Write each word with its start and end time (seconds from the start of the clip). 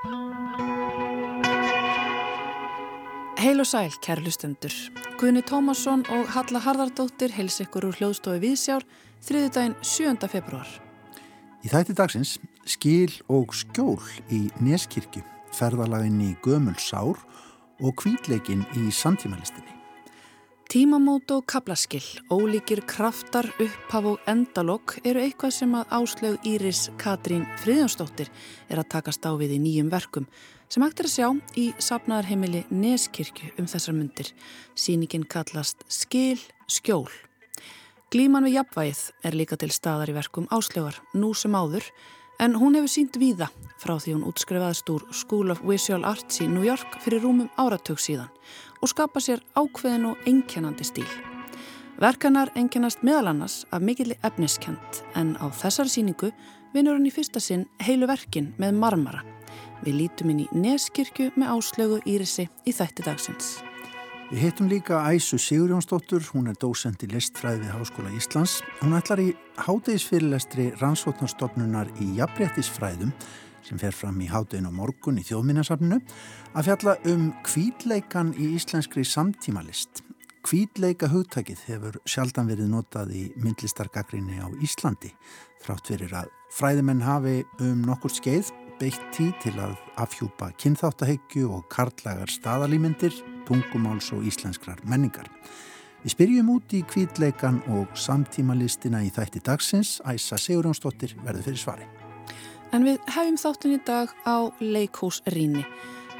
Heil 0.00 0.16
og 3.60 3.68
sæl, 3.68 3.92
kæru 4.00 4.24
lustendur. 4.24 4.72
Guðni 5.20 5.44
Tómasson 5.44 6.08
og 6.08 6.24
Halla 6.32 6.56
Harðardóttir 6.64 7.28
heils 7.36 7.60
ykkur 7.60 7.84
úr 7.90 7.98
hljóðstofi 7.98 8.40
Viðsjár 8.40 8.80
þriðudaginn 9.26 9.76
7. 9.84 10.16
februar. 10.32 10.64
Í 11.60 11.68
þætti 11.68 11.92
dagsins 11.98 12.40
skil 12.64 13.12
og 13.28 13.52
skjól 13.52 14.00
í 14.32 14.48
Neskirkju, 14.64 15.20
ferðalagin 15.52 16.16
í 16.24 16.32
Gömul 16.40 16.80
Sár 16.80 17.20
og 17.84 17.92
kvítleikin 18.00 18.64
í 18.80 18.88
samtímalistinni. 18.88 19.79
Tímamót 20.70 21.26
og 21.34 21.48
kablaskill, 21.50 22.04
ólíkir 22.30 22.84
kraftar, 22.86 23.48
upphaf 23.58 24.04
og 24.06 24.28
endalokk 24.30 25.00
eru 25.02 25.18
eitthvað 25.18 25.56
sem 25.56 25.72
að 25.74 25.96
áslög 25.96 26.46
Íris 26.46 26.84
Katrín 26.94 27.42
Fríðjónsdóttir 27.58 28.30
er 28.70 28.78
að 28.78 28.86
takast 28.94 29.26
á 29.26 29.34
við 29.34 29.56
í 29.56 29.58
nýjum 29.64 29.90
verkum 29.90 30.28
sem 30.70 30.84
hægt 30.86 31.02
er 31.02 31.08
að 31.08 31.14
sjá 31.16 31.58
í 31.58 31.64
sapnaðarheimili 31.74 32.62
Neskirkju 32.70 33.50
um 33.58 33.66
þessar 33.66 33.98
myndir. 33.98 34.30
Sýningin 34.78 35.26
kallast 35.26 35.82
Skil 35.90 36.38
skjól. 36.70 37.10
Glíman 38.14 38.46
við 38.46 38.60
jafnvægið 38.60 39.02
er 39.26 39.40
líka 39.42 39.58
til 39.58 39.74
staðar 39.74 40.14
í 40.14 40.18
verkum 40.20 40.46
áslögar, 40.54 41.02
nú 41.18 41.34
sem 41.34 41.50
áður, 41.50 41.82
en 42.38 42.54
hún 42.54 42.78
hefur 42.78 42.94
sínt 42.94 43.18
víða 43.18 43.50
frá 43.82 43.98
því 43.98 44.20
hún 44.20 44.28
útskrifaðist 44.30 44.94
úr 44.94 45.02
School 45.10 45.50
of 45.50 45.66
Visual 45.66 46.06
Arts 46.06 46.38
í 46.40 46.46
New 46.46 46.62
York 46.62 47.02
fyrir 47.02 47.26
rúmum 47.26 47.50
áratug 47.58 47.98
síðan 47.98 48.30
og 48.80 48.92
skapa 48.92 49.20
sér 49.20 49.42
ákveðin 49.54 50.08
og 50.12 50.28
einkennandi 50.28 50.84
stíl. 50.84 51.08
Verkanar 52.00 52.52
einkennast 52.56 53.04
meðal 53.04 53.34
annars 53.34 53.64
af 53.72 53.84
mikilli 53.84 54.16
efniskent 54.24 55.02
en 55.14 55.36
á 55.36 55.52
þessari 55.52 55.92
síningu 55.92 56.32
vinur 56.72 56.96
hann 56.96 57.06
í 57.08 57.12
fyrsta 57.12 57.42
sinn 57.42 57.68
heilu 57.84 58.08
verkin 58.08 58.54
með 58.58 58.78
marmara 58.80 59.26
Við 59.80 59.96
lítum 59.96 60.30
inn 60.34 60.42
í 60.44 60.46
Neskirkju 60.52 61.30
með 61.40 61.52
áslögu 61.54 62.00
Írisi 62.08 62.44
í 62.68 62.72
þætti 62.76 63.04
dagsins. 63.06 63.52
Við 64.30 64.42
heitum 64.44 64.68
líka 64.70 65.00
Æsu 65.10 65.40
Sigurjónsdóttur, 65.40 66.22
hún 66.34 66.50
er 66.52 66.58
dósend 66.60 67.00
í 67.02 67.08
listfræði 67.10 67.64
við 67.64 67.72
Háskóla 67.74 68.12
Íslands. 68.14 68.60
Hún 68.82 68.94
ætlar 68.98 69.22
í 69.24 69.30
hátegisfyrirlestri 69.58 70.68
rannsóknarstofnunar 70.82 71.90
í 71.98 72.12
jafnbrettisfræðum 72.20 73.14
sem 73.66 73.80
fer 73.80 73.94
fram 73.96 74.20
í 74.22 74.28
hátegin 74.30 74.68
og 74.70 74.76
morgun 74.76 75.18
í 75.20 75.24
þjóðminnarsafninu 75.28 76.00
að 76.54 76.68
fjalla 76.68 76.96
um 77.12 77.30
kvítleikan 77.46 78.32
í 78.38 78.54
íslenskri 78.56 79.04
samtímalist. 79.06 80.04
Kvítleika 80.46 81.10
hugtakið 81.12 81.66
hefur 81.68 81.98
sjaldan 82.08 82.48
verið 82.48 82.70
notað 82.72 83.12
í 83.12 83.26
myndlistargagrinni 83.36 84.40
á 84.40 84.48
Íslandi 84.64 85.12
þrátt 85.60 85.92
fyrir 85.92 86.14
að 86.16 86.30
fræðimenn 86.56 87.04
hafi 87.04 87.42
um 87.60 87.84
nokkur 87.84 88.14
skeið 88.14 88.48
beitt 88.80 89.02
tí 89.12 89.28
til 89.42 89.58
að 89.60 89.76
afhjúpa 90.00 90.48
kynþáttaheggju 90.60 91.50
og 91.52 91.66
karlagar 91.72 92.32
staðalýmyndir, 92.32 93.12
tungumáls 93.44 94.08
og 94.16 94.24
íslenskrar 94.24 94.80
menningar. 94.88 95.28
Við 96.00 96.14
spyrjum 96.14 96.52
út 96.54 96.72
í 96.72 96.80
kvítleikan 96.88 97.60
og 97.76 97.92
samtímalistina 97.92 99.04
í 99.04 99.12
þætti 99.12 99.44
dagsins. 99.44 99.98
Æsa 100.08 100.40
Sigurjónsdóttir 100.40 101.18
verður 101.20 101.50
fyrir 101.50 101.66
svari. 101.68 101.99
En 102.70 102.84
við 102.86 103.00
hefum 103.10 103.34
þáttun 103.34 103.72
í 103.74 103.78
dag 103.82 104.12
á 104.22 104.46
Leikós 104.62 105.16
Ríni. 105.34 105.64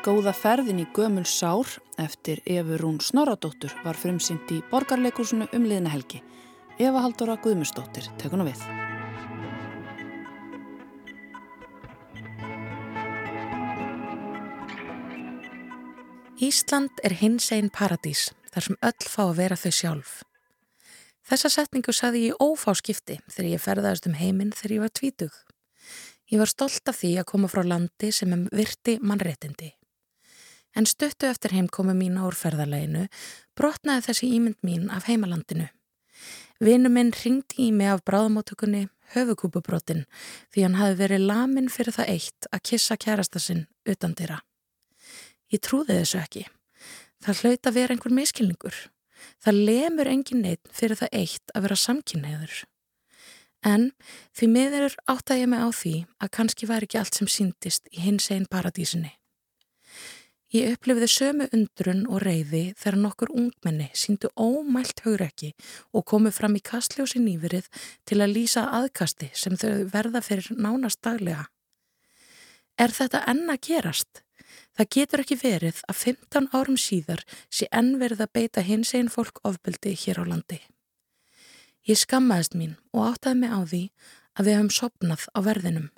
Góða 0.02 0.32
ferðin 0.34 0.80
í 0.82 0.86
Gömul 0.96 1.26
Sár 1.28 1.76
eftir 2.00 2.40
Efur 2.42 2.80
Rún 2.82 2.96
Snoradóttur 2.98 3.70
var 3.84 3.94
frumsynd 3.94 4.50
í 4.50 4.58
Borgarleikúsinu 4.70 5.46
um 5.54 5.66
liðna 5.70 5.92
helgi. 5.92 6.24
Eva 6.80 7.04
Haldóra 7.04 7.36
Guðmustóttir 7.38 8.08
tekur 8.18 8.40
nú 8.40 8.48
við. 8.48 8.64
Ísland 16.40 17.04
er 17.04 17.14
hins 17.20 17.46
einn 17.52 17.70
paradís 17.70 18.30
þar 18.50 18.66
sem 18.66 18.80
öll 18.90 19.06
fá 19.06 19.22
að 19.28 19.36
vera 19.44 19.60
þau 19.60 19.70
sjálf. 19.76 20.16
Þessa 21.30 21.52
setningu 21.60 21.94
saði 21.94 22.26
ég 22.30 22.42
ófá 22.42 22.72
skipti 22.74 23.20
þegar 23.28 23.50
ég 23.52 23.62
ferðaðist 23.62 24.10
um 24.10 24.18
heiminn 24.18 24.50
þegar 24.56 24.76
ég 24.78 24.84
var 24.88 24.94
tvítug. 24.98 25.40
Ég 26.30 26.38
var 26.38 26.50
stolt 26.50 26.86
af 26.86 27.00
því 27.00 27.16
að 27.18 27.28
koma 27.32 27.48
frá 27.50 27.64
landi 27.66 28.12
sem 28.14 28.32
er 28.36 28.46
virti 28.54 28.98
mannréttindi. 29.02 29.72
En 30.78 30.86
stöttu 30.86 31.26
eftir 31.26 31.50
heimkomi 31.56 31.96
mína 31.98 32.28
úr 32.28 32.36
ferðaleginu 32.38 33.08
brotnaði 33.58 34.06
þessi 34.06 34.30
ímynd 34.36 34.60
mín 34.62 34.86
af 34.94 35.08
heimalandinu. 35.10 35.66
Vinnu 36.62 36.92
minn 36.92 37.10
ringdi 37.16 37.66
í 37.66 37.72
mig 37.74 37.90
af 37.90 38.04
bráðamáttökunni 38.06 38.86
höfukúpubrotin 39.14 40.04
því 40.52 40.66
hann 40.66 40.78
hafi 40.78 40.98
verið 41.00 41.26
lamin 41.26 41.70
fyrir 41.72 41.96
það 41.96 42.14
eitt 42.14 42.48
að 42.52 42.64
kissa 42.70 42.98
kærasta 43.00 43.42
sinn 43.42 43.66
utan 43.88 44.14
dyrra. 44.14 44.38
Ég 45.50 45.62
trúði 45.66 45.98
þessu 45.98 46.20
ekki. 46.20 46.46
Það 47.24 47.40
hlaut 47.42 47.66
að 47.66 47.78
vera 47.80 47.96
einhver 47.96 48.14
miskilningur. 48.14 48.76
Það 49.42 49.64
lemur 49.66 50.08
engin 50.08 50.44
neitt 50.44 50.70
fyrir 50.70 51.00
það 51.00 51.16
eitt 51.16 51.54
að 51.56 51.66
vera 51.66 51.80
samkynneður. 51.80 52.60
En 53.66 53.90
því 54.32 54.46
miður 54.54 54.94
átt 55.10 55.32
að 55.32 55.42
ég 55.42 55.50
mig 55.52 55.60
á 55.60 55.68
því 55.68 55.94
að 56.18 56.32
kannski 56.36 56.68
var 56.68 56.86
ekki 56.86 57.00
allt 57.00 57.18
sem 57.18 57.28
síndist 57.28 57.90
í 57.92 58.00
hins 58.00 58.30
einn 58.32 58.48
paradísinni. 58.48 59.12
Ég 60.50 60.72
upplifiði 60.74 61.06
sömu 61.06 61.46
undrun 61.54 62.00
og 62.10 62.24
reyði 62.24 62.72
þegar 62.74 62.96
nokkur 62.98 63.30
ungmenni 63.38 63.86
síndu 63.94 64.32
ómælt 64.34 65.04
haurekki 65.04 65.52
og 65.94 66.06
komu 66.10 66.32
fram 66.34 66.56
í 66.58 66.62
kastljósi 66.66 67.22
nýverið 67.22 67.68
til 68.08 68.18
að 68.18 68.34
lýsa 68.34 68.64
aðkasti 68.80 69.28
sem 69.30 69.54
þau 69.60 69.86
verða 69.92 70.24
fyrir 70.26 70.50
nánast 70.58 70.98
daglega. 71.06 71.46
Er 72.74 72.90
þetta 72.90 73.22
enna 73.30 73.60
gerast? 73.62 74.24
Það 74.74 74.90
getur 74.96 75.22
ekki 75.22 75.38
verið 75.38 75.84
að 75.86 76.02
15 76.10 76.50
árum 76.56 76.80
síðar 76.80 77.22
sé 77.46 77.70
enn 77.70 77.98
verið 78.02 78.26
að 78.26 78.34
beita 78.40 78.66
hins 78.66 78.90
einn 78.98 79.12
fólk 79.12 79.38
ofbeldi 79.46 79.94
hér 80.02 80.22
á 80.22 80.24
landi. 80.32 80.58
Ég 81.88 81.96
skammaðist 81.96 82.56
mín 82.58 82.76
og 82.92 83.06
áttaði 83.12 83.40
mig 83.40 83.52
á 83.56 83.60
því 83.64 83.82
að 84.36 84.46
við 84.46 84.56
höfum 84.58 84.74
sopnað 84.76 85.26
á 85.32 85.38
verðinum. 85.46 85.88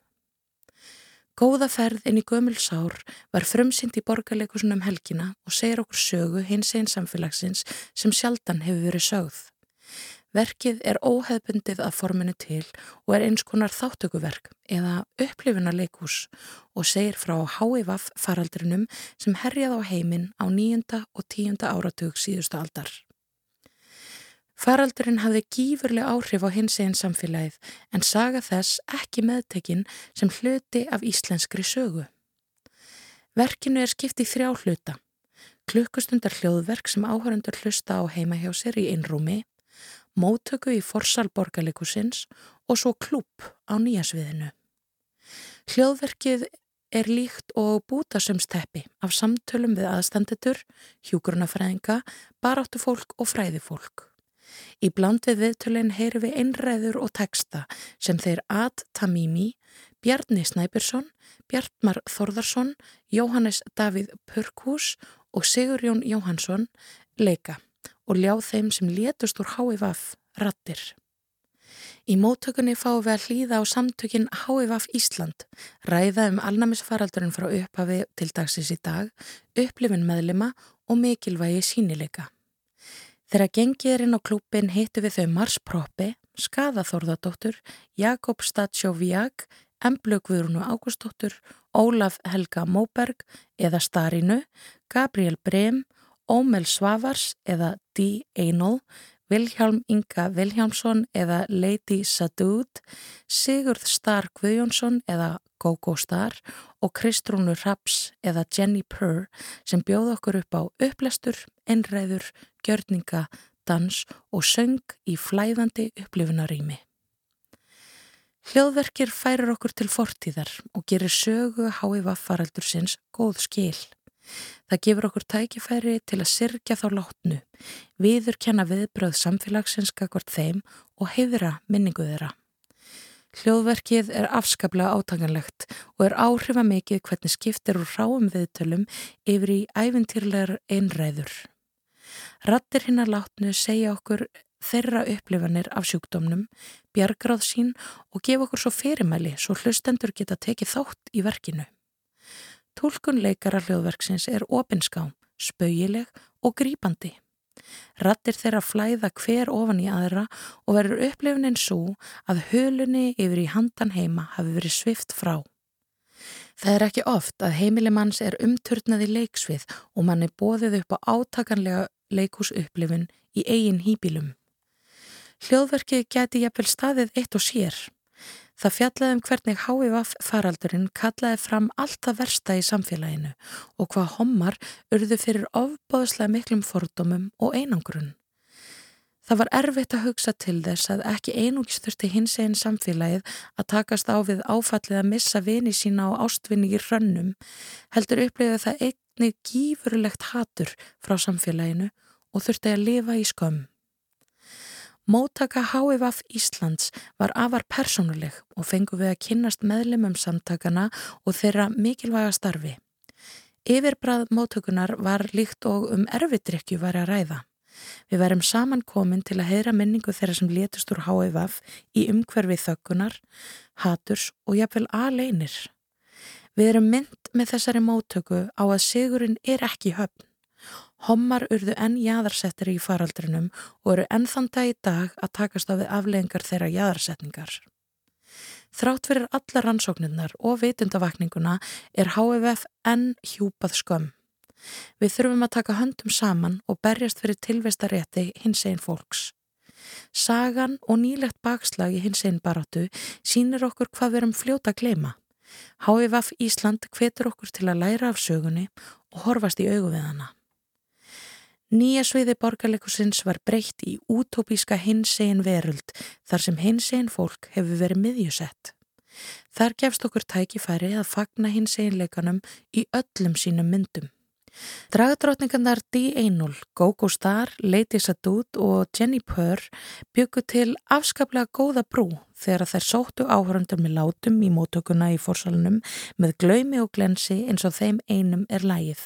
Góða 1.32 1.66
ferð 1.72 2.04
inn 2.06 2.20
í 2.20 2.26
gömul 2.28 2.59
sár 2.60 2.98
var 3.32 3.47
frumsynd 3.48 3.97
í 3.97 4.04
borgarleikusunum 4.04 4.84
helgina 4.84 5.32
og 5.48 5.54
segir 5.56 5.81
okkur 5.81 5.98
sögu 5.98 6.42
hins 6.44 6.75
einn 6.76 6.91
samfélagsins 6.92 7.65
sem 7.97 8.12
sjaldan 8.12 8.60
hefur 8.66 8.84
verið 8.91 9.06
sögð. 9.09 9.38
Verkið 10.32 10.78
er 10.88 11.00
óheðbundið 11.04 11.81
að 11.84 11.97
forminu 11.97 12.32
til 12.41 12.62
og 13.04 13.16
er 13.16 13.25
eins 13.26 13.44
konar 13.48 13.72
þáttökuverk 13.75 14.53
eða 14.78 15.03
upplifunarleikús 15.21 16.26
og 16.76 16.88
segir 16.88 17.19
frá 17.21 17.34
HIVAF 17.59 18.10
faraldrinum 18.16 18.87
sem 19.21 19.37
herjað 19.42 19.76
á 19.76 19.81
heiminn 19.91 20.31
á 20.41 20.48
nýjunda 20.48 21.04
og 21.12 21.26
tíunda 21.28 21.75
áratug 21.75 22.16
síðustu 22.16 22.60
aldar. 22.60 22.88
Faraldurinn 24.59 25.23
hafði 25.25 25.45
gífurlega 25.55 26.13
áhrif 26.15 26.45
á 26.47 26.51
hins 26.55 26.79
einn 26.81 26.97
samfélagið 26.99 27.57
en 27.93 28.05
saga 28.07 28.43
þess 28.45 28.83
ekki 29.01 29.25
meðtekinn 29.27 29.87
sem 30.15 30.31
hluti 30.31 30.85
af 30.91 31.03
íslenskri 31.03 31.65
sögu. 31.67 32.07
Verkinu 33.39 33.81
er 33.83 33.91
skipt 33.91 34.21
í 34.21 34.29
þrjá 34.29 34.53
hluta. 34.63 34.99
Klukkustundar 35.67 36.35
hljóðverk 36.37 36.91
sem 36.91 37.07
áhörundur 37.07 37.57
hlusta 37.63 38.03
á 38.03 38.05
heima 38.11 38.37
hjá 38.37 38.53
sér 38.53 38.77
í 38.79 38.91
innrúmi 38.93 39.43
móttöku 40.19 40.73
í 40.77 40.83
forsal 40.84 41.29
borgarleikusins 41.33 42.27
og 42.69 42.79
svo 42.81 42.93
klúp 42.95 43.47
á 43.69 43.77
nýjasviðinu. 43.81 44.53
Hljóðverkið 45.73 46.47
er 46.93 47.09
líkt 47.09 47.55
og 47.57 47.84
bútasumsteppi 47.89 48.84
af 49.01 49.15
samtölum 49.17 49.77
við 49.79 49.89
aðstandetur, 49.89 50.61
hjúgrunafræðinga, 51.09 52.03
baráttu 52.45 52.83
fólk 52.83 53.17
og 53.17 53.31
fræði 53.33 53.63
fólk. 53.65 54.12
Í 54.83 54.91
bland 54.91 55.27
við 55.29 55.43
viðtölinn 55.43 55.95
heyri 55.97 56.23
við 56.27 56.39
einræður 56.43 57.01
og 57.03 57.13
texta 57.19 57.67
sem 57.99 58.19
þeir 58.19 58.43
Ad 58.49 58.85
Tamimi, 58.93 59.53
Bjarni 60.03 60.45
Snæpersson, 60.45 61.10
Bjartmar 61.49 62.01
Þorðarsson, 62.10 62.75
Jóhannes 63.13 63.63
Davíð 63.78 64.15
Pörkhús 64.27 64.97
og 65.33 65.47
Sigurjón 65.47 66.03
Jóhansson 66.07 66.66
leika 67.19 67.60
og 68.09 68.19
ljá 68.19 68.34
þeim 68.43 68.72
sem 68.75 68.91
létust 68.91 69.39
úr 69.41 69.54
HIVAF 69.57 70.16
rattir. 70.41 70.81
Í 72.10 72.16
móttökunni 72.19 72.75
fáum 72.75 73.05
við 73.05 73.13
að 73.15 73.25
hlýða 73.28 73.60
á 73.60 73.65
samtökin 73.69 74.27
HIVAF 74.43 74.89
Ísland, 74.97 75.47
ræða 75.87 76.28
um 76.33 76.41
alnæmisfaraldurinn 76.43 77.34
frá 77.34 77.47
upphafi 77.47 78.03
til 78.19 78.31
dagsins 78.34 78.72
í 78.75 78.78
dag, 78.83 79.13
upplifin 79.55 80.07
meðlima 80.09 80.51
og 80.91 80.98
mikilvægi 80.98 81.63
sínileika. 81.63 82.27
Þegar 83.33 83.49
gengið 83.57 83.93
er 83.95 84.03
inn 84.05 84.13
á 84.13 84.21
klúpin 84.21 84.67
heitu 84.75 85.01
við 85.01 85.15
þau 85.15 85.31
Mars 85.33 85.55
Proppi, 85.65 86.11
Skaðaþórðardóttur, 86.37 87.55
Jakob 87.97 88.45
Stadsjóvíak, 88.45 89.47
Emblu 89.81 90.19
Guðrunu 90.21 90.61
Ágústóttur, 90.61 91.39
Ólaf 91.73 92.19
Helga 92.29 92.67
Móberg 92.69 93.25
eða 93.57 93.81
Starinu, 93.81 94.43
Gabriel 94.93 95.39
Brem 95.41 95.81
Ómel 96.29 96.69
Svavars 96.69 97.33
eða 97.49 97.79
D. 97.97 98.21
Einol, 98.37 98.83
Vilhjálm 99.33 99.81
Inga 99.89 100.29
Vilhjálmsson 100.37 101.07
eða 101.17 101.47
Lady 101.49 102.03
Sadud, 102.05 102.84
Sigurð 103.33 103.89
Star 103.89 104.29
Guðjónsson 104.37 105.01
eða 105.09 105.39
Gogo 105.57 105.97
Star 105.97 106.37
og 106.84 106.93
Kristrúnur 106.99 107.57
Raps 107.65 108.11
eða 108.21 108.45
Jenny 108.53 108.83
Purr 108.84 109.31
sem 109.65 109.81
bjóð 109.81 110.19
okkur 110.19 110.43
upp 110.43 110.59
á 110.59 110.63
upplestur, 110.69 111.39
einræður, 111.65 112.29
gjörninga, 112.66 113.26
dans 113.68 114.04
og 114.32 114.47
söng 114.47 114.80
í 115.06 115.16
flæðandi 115.18 115.91
upplifunarými. 116.03 116.78
Hljóðverkir 118.50 119.12
færir 119.14 119.53
okkur 119.53 119.70
til 119.78 119.86
fortíðar 119.86 120.50
og 120.74 120.82
gerir 120.91 121.12
sögu 121.12 121.68
HIV 121.78 122.09
faraldur 122.18 122.66
sinns 122.66 122.97
góð 123.14 123.38
skil. 123.44 123.76
Það 124.70 124.82
gefur 124.86 125.06
okkur 125.09 125.26
tækifæri 125.34 125.94
til 126.06 126.18
að 126.22 126.30
sirkja 126.30 126.76
þá 126.78 126.86
látnu, 126.98 127.38
viður 128.03 128.38
kenna 128.42 128.66
viðbröð 128.66 129.14
samfélagsins 129.18 129.94
kakvart 129.94 130.30
þeim 130.30 130.62
og 130.98 131.12
heiðra 131.14 131.59
minningu 131.70 132.06
þeirra. 132.06 132.32
Hljóðverkið 133.32 134.10
er 134.12 134.28
afskaplega 134.28 134.92
átanganlegt 134.92 135.68
og 135.97 136.09
er 136.09 136.18
áhrifa 136.20 136.66
mikið 136.66 137.00
hvernig 137.06 137.32
skiptir 137.32 137.78
úr 137.80 137.94
ráum 137.97 138.28
viðtölum 138.32 138.84
yfir 139.24 139.54
í 139.54 139.60
æfintýrlegar 139.72 140.59
einræður. 140.68 141.32
Rattir 142.48 142.86
hinnar 142.88 143.10
látnu 143.10 143.53
segja 143.56 143.92
okkur 143.97 144.26
þeirra 144.62 145.04
upplifanir 145.10 145.68
af 145.74 145.86
sjúkdómnum, 145.91 146.47
bjargráð 146.94 147.44
sín 147.47 147.72
og 148.14 148.22
gefa 148.22 148.47
okkur 148.47 148.62
svo 148.64 148.72
fyrirmæli 148.74 149.34
svo 149.38 149.56
hlustendur 149.59 150.14
geta 150.14 150.36
tekið 150.36 150.74
þátt 150.74 151.12
í 151.12 151.24
verkinu. 151.26 151.66
Tólkun 152.78 153.20
leikara 153.20 153.60
hljóðverksins 153.60 154.28
er 154.32 154.47
opinská, 154.48 155.10
spauileg 155.36 156.09
og 156.42 156.54
grípandi. 156.56 157.16
Rattir 158.00 158.36
þeirra 158.38 158.62
flæða 158.64 159.10
hver 159.20 159.50
ofan 159.53 159.80
í 159.82 159.88
aðra 159.92 160.24
og 160.66 160.78
verður 160.78 161.03
upplifunin 161.10 161.59
svo 161.60 161.94
að 162.30 162.47
hölunni 162.50 163.12
yfir 163.20 163.42
í 163.44 163.50
handan 163.53 163.92
heima 163.97 164.30
hafi 164.36 164.54
verið 164.56 164.74
svift 164.78 165.12
frá. 165.14 165.42
Það 166.59 166.74
er 166.74 166.84
ekki 166.86 167.04
oft 167.10 167.42
að 167.42 167.56
heimilimanns 167.59 168.20
er 168.24 168.36
umturnaði 168.42 169.09
leiksvið 169.10 169.66
og 169.97 170.06
mann 170.09 170.24
er 170.24 170.32
bóðið 170.38 170.78
upp 170.80 170.97
á 170.97 170.98
átakanlega 171.16 171.86
leikúsupplifun 172.12 173.09
í 173.34 173.44
eigin 173.47 173.82
hýbílum. 173.86 174.32
Hljóðverkið 175.42 176.06
geti 176.12 176.44
jafnvel 176.44 176.68
staðið 176.70 177.18
eitt 177.18 177.34
og 177.34 177.42
sér. 177.42 177.74
Það 178.62 178.74
fjallaði 178.76 179.14
um 179.16 179.20
hvernig 179.26 179.62
HVF 179.64 180.10
faraldurinn 180.22 180.88
kallaði 180.94 181.38
fram 181.42 181.68
allt 181.82 181.98
það 182.06 182.18
versta 182.20 182.54
í 182.54 182.62
samfélaginu 182.62 183.32
og 183.82 183.88
hvað 183.94 184.12
hommar 184.18 184.59
urðu 184.94 185.18
fyrir 185.18 185.48
ofbáðslega 185.50 186.30
miklum 186.30 186.62
fordómum 186.62 187.30
og 187.42 187.56
einangrunn. 187.59 188.12
Það 189.22 189.38
var 189.38 189.50
erfitt 189.54 189.94
að 189.94 190.06
hugsa 190.06 190.32
til 190.44 190.56
þess 190.62 190.91
að 190.91 191.04
ekki 191.12 191.34
einungis 191.38 191.78
þurfti 191.82 192.09
hins 192.10 192.34
einn 192.42 192.56
samfélagið 192.59 193.22
að 193.59 193.68
takast 193.70 194.10
á 194.10 194.18
við 194.26 194.42
áfallið 194.50 194.98
að 194.98 195.10
missa 195.10 195.42
vini 195.47 195.74
sína 195.74 196.10
á 196.10 196.26
ástvinni 196.26 196.72
í 196.74 196.80
rönnum, 196.82 197.34
heldur 197.94 198.24
upplifið 198.26 198.64
það 198.64 198.82
einni 199.12 199.34
gífurlegt 199.44 200.32
hatur 200.32 200.72
frá 201.03 201.18
samfélaginu 201.20 201.91
og 202.32 202.42
þurfti 202.42 202.72
að 202.72 202.84
lifa 202.86 203.16
í 203.20 203.24
skömm. 203.28 203.66
Móttaka 205.06 205.64
HVF 205.72 206.22
Íslands 206.30 206.92
var 207.18 207.32
afar 207.34 207.64
persónuleg 207.68 208.32
og 208.56 208.66
fengu 208.66 208.97
við 208.97 209.10
að 209.10 209.22
kynnast 209.26 209.64
meðlumum 209.66 210.14
samtakana 210.14 210.91
og 211.26 211.34
þeirra 211.34 211.68
mikilvæga 211.74 212.30
starfi. 212.32 212.76
Yfirbrað 213.66 214.30
móttökunar 214.30 214.94
var 214.98 215.26
líkt 215.34 215.66
og 215.66 215.91
um 215.92 216.06
erfiðdrykju 216.06 216.78
var 216.78 216.97
að 216.97 217.10
ræða. 217.10 217.42
Við 218.10 218.22
værum 218.22 218.42
samankomin 218.47 219.22
til 219.26 219.41
að 219.41 219.50
heyra 219.50 219.72
minningu 219.74 220.14
þeirra 220.14 220.38
sem 220.38 220.50
létust 220.50 220.91
úr 220.94 221.04
HVF 221.06 221.60
í 221.98 222.09
umhverfi 222.12 222.59
þöggunar, 222.62 223.18
haturs 223.82 224.30
og 224.47 224.59
jafnvel 224.59 224.86
aleinir. 224.94 225.54
Við 226.59 226.69
erum 226.75 226.91
mynd 226.93 227.33
með 227.33 227.54
þessari 227.54 227.81
móttöku 227.81 228.45
á 228.53 228.65
að 228.65 228.84
sigurinn 228.84 229.39
er 229.43 229.65
ekki 229.65 229.95
höfn. 229.97 230.27
Hommar 231.09 231.49
urðu 231.51 231.75
enn 231.75 231.97
jæðarsettir 231.99 232.71
í 232.71 232.78
faraldrinum 232.78 233.49
og 233.83 233.95
eru 233.97 234.04
ennþanda 234.13 234.66
í 234.69 234.75
dag 234.84 235.15
að 235.19 235.33
takast 235.39 235.72
á 235.72 235.75
við 235.81 235.89
afleggingar 235.91 236.45
þeirra 236.47 236.69
jæðarsetningar. 236.71 237.54
Þrátt 238.72 239.09
fyrir 239.09 239.27
alla 239.37 239.63
rannsóknirnar 239.65 240.37
og 240.39 240.60
vitundavakninguna 240.63 241.59
er 241.99 242.13
HVF 242.15 242.65
enn 242.89 243.15
hjúpað 243.27 243.77
skömm. 243.81 244.10
Við 245.03 245.16
þurfum 245.16 245.47
að 245.48 245.55
taka 245.57 245.78
höndum 245.81 246.13
saman 246.15 246.60
og 246.71 246.78
berjast 246.84 247.21
fyrir 247.25 247.41
tilvestarétti 247.43 248.31
hins 248.45 248.63
einn 248.69 248.78
fólks. 248.81 249.33
Sagan 250.15 250.78
og 250.87 251.01
nýlegt 251.03 251.41
bakslag 251.43 251.97
í 251.97 252.05
hins 252.05 252.22
einn 252.28 252.39
baráttu 252.45 252.87
sínir 253.27 253.66
okkur 253.66 253.91
hvað 253.91 254.13
við 254.15 254.21
erum 254.22 254.37
fljóta 254.37 254.71
að 254.71 254.81
gleima. 254.84 255.16
HVF 255.87 256.33
Ísland 256.38 256.87
hvetur 256.93 257.33
okkur 257.33 257.50
til 257.52 257.69
að 257.69 257.83
læra 257.85 258.12
af 258.12 258.21
sögunni 258.21 258.69
og 259.12 259.26
horfast 259.26 259.61
í 259.61 259.69
augu 259.71 259.90
við 259.93 260.07
hana. 260.07 260.28
Nýja 261.73 262.02
sviði 262.04 262.35
borgarleikusins 262.37 263.23
var 263.25 263.38
breytt 263.49 263.81
í 263.88 263.97
útópíska 264.12 264.76
hinsegin 264.76 265.40
veruld 265.47 265.95
þar 266.28 266.45
sem 266.45 266.59
hinsegin 266.61 267.09
fólk 267.09 267.49
hefur 267.54 267.81
verið 267.81 268.02
miðjusett. 268.02 268.75
Þar 269.57 269.76
gefst 269.81 270.04
okkur 270.04 270.26
tækifæri 270.28 270.93
að 271.00 271.09
fagna 271.09 271.49
hinseginleikanum 271.52 272.43
í 272.76 272.85
öllum 272.93 273.38
sínum 273.40 273.73
myndum. 273.73 274.11
Dragdrótningarnar 274.93 275.81
D1-0, 275.95 276.61
Gogo 276.76 277.09
Star, 277.09 277.49
Lady 277.64 277.99
Sadud 277.99 278.61
og 278.61 278.93
Jenny 278.93 279.21
Purr 279.25 279.64
byggu 280.12 280.45
til 280.45 280.75
afskaplega 280.93 281.49
góða 281.49 281.87
brú 281.88 282.11
þegar 282.42 282.66
þær 282.75 282.87
sóttu 282.88 283.26
áhörundur 283.30 283.80
með 283.83 283.97
látum 283.99 284.38
í 284.42 284.50
mótökuna 284.52 285.12
í 285.14 285.18
fórsalunum 285.23 285.80
með 286.18 286.37
glaumi 286.44 286.83
og 286.83 286.92
glensi 286.97 287.42
eins 287.47 287.66
og 287.68 287.76
þeim 287.78 288.00
einum 288.11 288.47
er 288.50 288.66
lægið. 288.66 289.02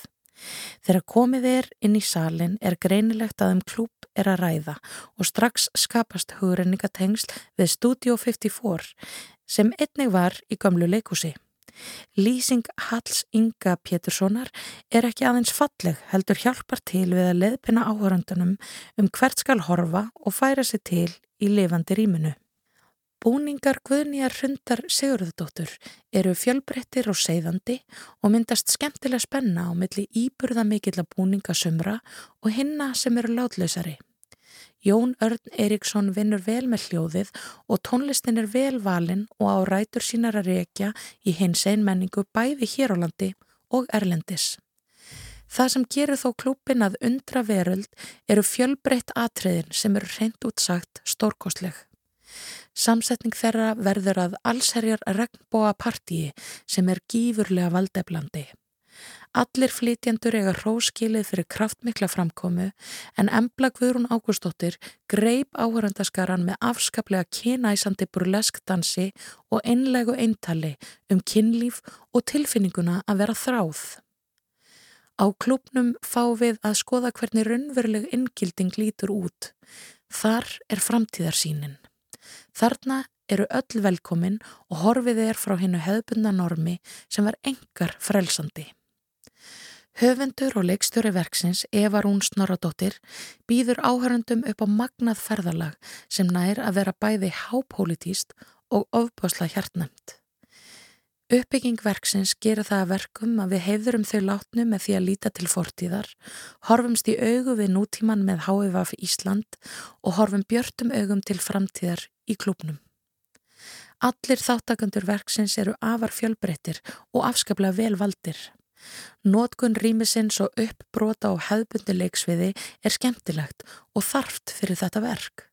Þegar 0.85 1.05
komið 1.09 1.49
er 1.53 1.71
inn 1.85 1.97
í 1.97 2.05
salin 2.05 2.59
er 2.61 2.77
greinilegt 2.81 3.41
að 3.41 3.57
um 3.57 3.63
klúp 3.65 4.09
er 4.17 4.29
að 4.33 4.43
ræða 4.43 4.77
og 5.17 5.29
strax 5.29 5.71
skapast 5.77 6.37
hugrenningatengsl 6.41 7.33
við 7.57 7.73
Studio 7.73 8.17
54 8.21 8.93
sem 9.47 9.73
einnig 9.79 10.13
var 10.13 10.37
í 10.51 10.59
gamlu 10.61 10.89
leikúsi. 10.91 11.35
Lýsing 12.17 12.65
Halls 12.89 13.25
Inga 13.37 13.77
Péturssonar 13.77 14.49
er 14.89 15.09
ekki 15.09 15.27
aðeins 15.29 15.53
falleg 15.53 16.01
heldur 16.13 16.41
hjálpar 16.41 16.81
til 16.89 17.11
við 17.13 17.31
að 17.33 17.43
leðpina 17.43 17.85
áhöröndunum 17.91 18.57
um 18.97 19.13
hvert 19.13 19.45
skal 19.45 19.61
horfa 19.69 20.07
og 20.17 20.37
færa 20.37 20.65
sig 20.65 20.85
til 20.89 21.11
í 21.41 21.53
lifandi 21.53 21.99
rýminu. 21.99 22.33
Búningar 23.27 23.81
Guðnýjar 23.83 24.31
Hrundar 24.39 24.85
Sigurðardóttur 24.87 25.73
eru 26.15 26.31
fjölbreyttir 26.39 27.09
og 27.11 27.17
seiðandi 27.19 27.75
og 28.23 28.31
myndast 28.31 28.71
skemmtilega 28.71 29.25
spenna 29.25 29.65
á 29.67 29.75
milli 29.75 30.05
íburða 30.15 30.63
mikill 30.63 31.01
að 31.03 31.09
búninga 31.17 31.57
sumra 31.59 31.97
og 32.45 32.53
hinna 32.55 32.93
sem 32.95 33.19
eru 33.19 33.35
látlausari. 33.35 33.97
Jón 34.87 35.17
Örn 35.19 35.51
Eriksson 35.59 36.13
vinnur 36.15 36.45
vel 36.47 36.69
með 36.71 36.85
hljóðið 36.85 37.33
og 37.67 37.81
tónlistin 37.89 38.39
er 38.39 38.47
vel 38.53 38.79
valinn 38.85 39.27
og 39.41 39.51
á 39.51 39.59
rætur 39.73 40.07
sínar 40.07 40.39
að 40.39 40.53
rekja 40.53 40.93
í 41.27 41.35
hins 41.35 41.67
einn 41.67 41.83
menningu 41.83 42.23
bæði 42.31 42.71
hér 42.77 42.95
á 42.95 42.97
landi 43.03 43.33
og 43.75 43.91
erlendis. 43.91 44.55
Það 45.51 45.73
sem 45.75 45.89
gerir 45.97 46.23
þó 46.23 46.31
klúpin 46.45 46.87
að 46.87 47.01
undra 47.11 47.43
veröld 47.43 47.91
eru 48.31 48.47
fjölbreytt 48.47 49.11
atriðin 49.19 49.75
sem 49.75 49.99
eru 49.99 50.15
reynd 50.15 50.47
útsagt 50.47 51.03
stórkostleg. 51.03 51.75
Samsetning 52.77 53.33
þeirra 53.33 53.73
verður 53.81 54.21
að 54.27 54.37
allserjar 54.45 55.01
regnbóa 55.17 55.73
partíi 55.81 56.35
sem 56.69 56.89
er 56.93 57.01
gífurlega 57.09 57.73
valdeflandi. 57.73 58.45
Allir 59.37 59.73
flytjendur 59.73 60.37
eiga 60.39 60.53
hróskilið 60.57 61.27
fyrir 61.29 61.47
kraftmikla 61.53 62.09
framkomu 62.09 62.71
en 63.21 63.29
Embla 63.39 63.69
Guðrún 63.77 64.09
Ágústóttir 64.09 64.79
greip 65.13 65.51
áhörandaskaran 65.53 66.47
með 66.47 66.57
afskaplega 66.71 67.29
kynæsandi 67.39 68.09
burleskdansi 68.13 69.11
og 69.53 69.61
einlegu 69.65 70.17
eintali 70.17 70.75
um 71.13 71.21
kynlíf 71.21 71.83
og 72.13 72.25
tilfinninguna 72.33 73.03
að 73.05 73.25
vera 73.25 73.37
þráð. 73.43 73.83
Á 75.17 75.27
klúpnum 75.33 75.95
fá 76.05 76.23
við 76.37 76.57
að 76.65 76.81
skoða 76.81 77.13
hvernig 77.17 77.49
raunveruleg 77.49 78.09
inngilding 78.13 78.73
lítur 78.77 79.13
út. 79.13 79.53
Þar 80.13 80.49
er 80.73 80.81
framtíðarsýnin. 80.81 81.77
Þarna 82.57 83.05
eru 83.31 83.47
öll 83.51 83.83
velkomin 83.83 84.41
og 84.71 84.83
horfið 84.85 85.23
er 85.27 85.39
frá 85.39 85.57
hennu 85.61 85.81
hefðbundna 85.83 86.33
normi 86.35 86.79
sem 87.09 87.27
var 87.27 87.39
engar 87.43 87.97
frelsandi. 88.03 88.69
Höfundur 89.97 90.59
og 90.61 90.67
leikstjóri 90.69 91.09
verksins 91.17 91.65
Eva 91.73 92.03
Rún 92.05 92.21
Snorradóttir 92.21 92.99
býður 93.49 93.81
áhörundum 93.81 94.45
upp 94.45 94.61
á 94.61 94.67
magnað 94.69 95.23
ferðalag 95.25 95.95
sem 96.13 96.29
nær 96.29 96.61
að 96.61 96.83
vera 96.83 96.93
bæði 97.01 97.33
hápolítíst 97.33 98.37
og 98.69 98.85
ofbásla 98.93 99.49
hjartnæmt. 99.49 100.19
Uppbygging 101.27 101.81
verksins 101.83 102.37
gera 102.39 102.63
það 102.63 102.83
að 102.85 102.91
verkum 102.93 103.39
að 103.43 103.57
við 103.57 103.63
hefðurum 103.65 104.05
þau 104.07 104.19
látnu 104.29 104.65
með 104.71 104.83
því 104.85 104.93
að 104.95 105.07
líta 105.09 105.31
til 105.35 105.49
fortíðar, 105.51 106.11
horfumst 106.69 107.09
í 107.11 107.17
augu 107.19 107.57
við 107.59 107.73
nútíman 107.75 108.23
með 108.29 108.45
HVF 108.45 108.93
Ísland 109.03 109.59
og 110.07 110.15
horfum 110.21 110.45
björtum 110.47 110.93
augum 110.95 111.25
til 111.27 111.41
framtíðar 111.43 112.05
í 112.31 112.37
klúpnum. 112.39 112.79
Allir 114.07 114.39
þáttakandur 114.39 115.09
verksins 115.09 115.59
eru 115.59 115.75
afar 115.83 116.15
fjölbreyttir 116.15 116.79
og 117.11 117.27
afskaplega 117.27 117.75
velvaldir. 117.75 118.39
Nótkun 119.27 119.75
rýmisins 119.75 120.39
og 120.45 120.55
uppbrota 120.63 121.35
og 121.35 121.43
hefðbunduleiksviði 121.49 122.53
er 122.55 122.95
skemmtilegt 122.95 123.67
og 123.99 124.07
þarft 124.07 124.55
fyrir 124.61 124.79
þetta 124.79 125.03
verk. 125.03 125.49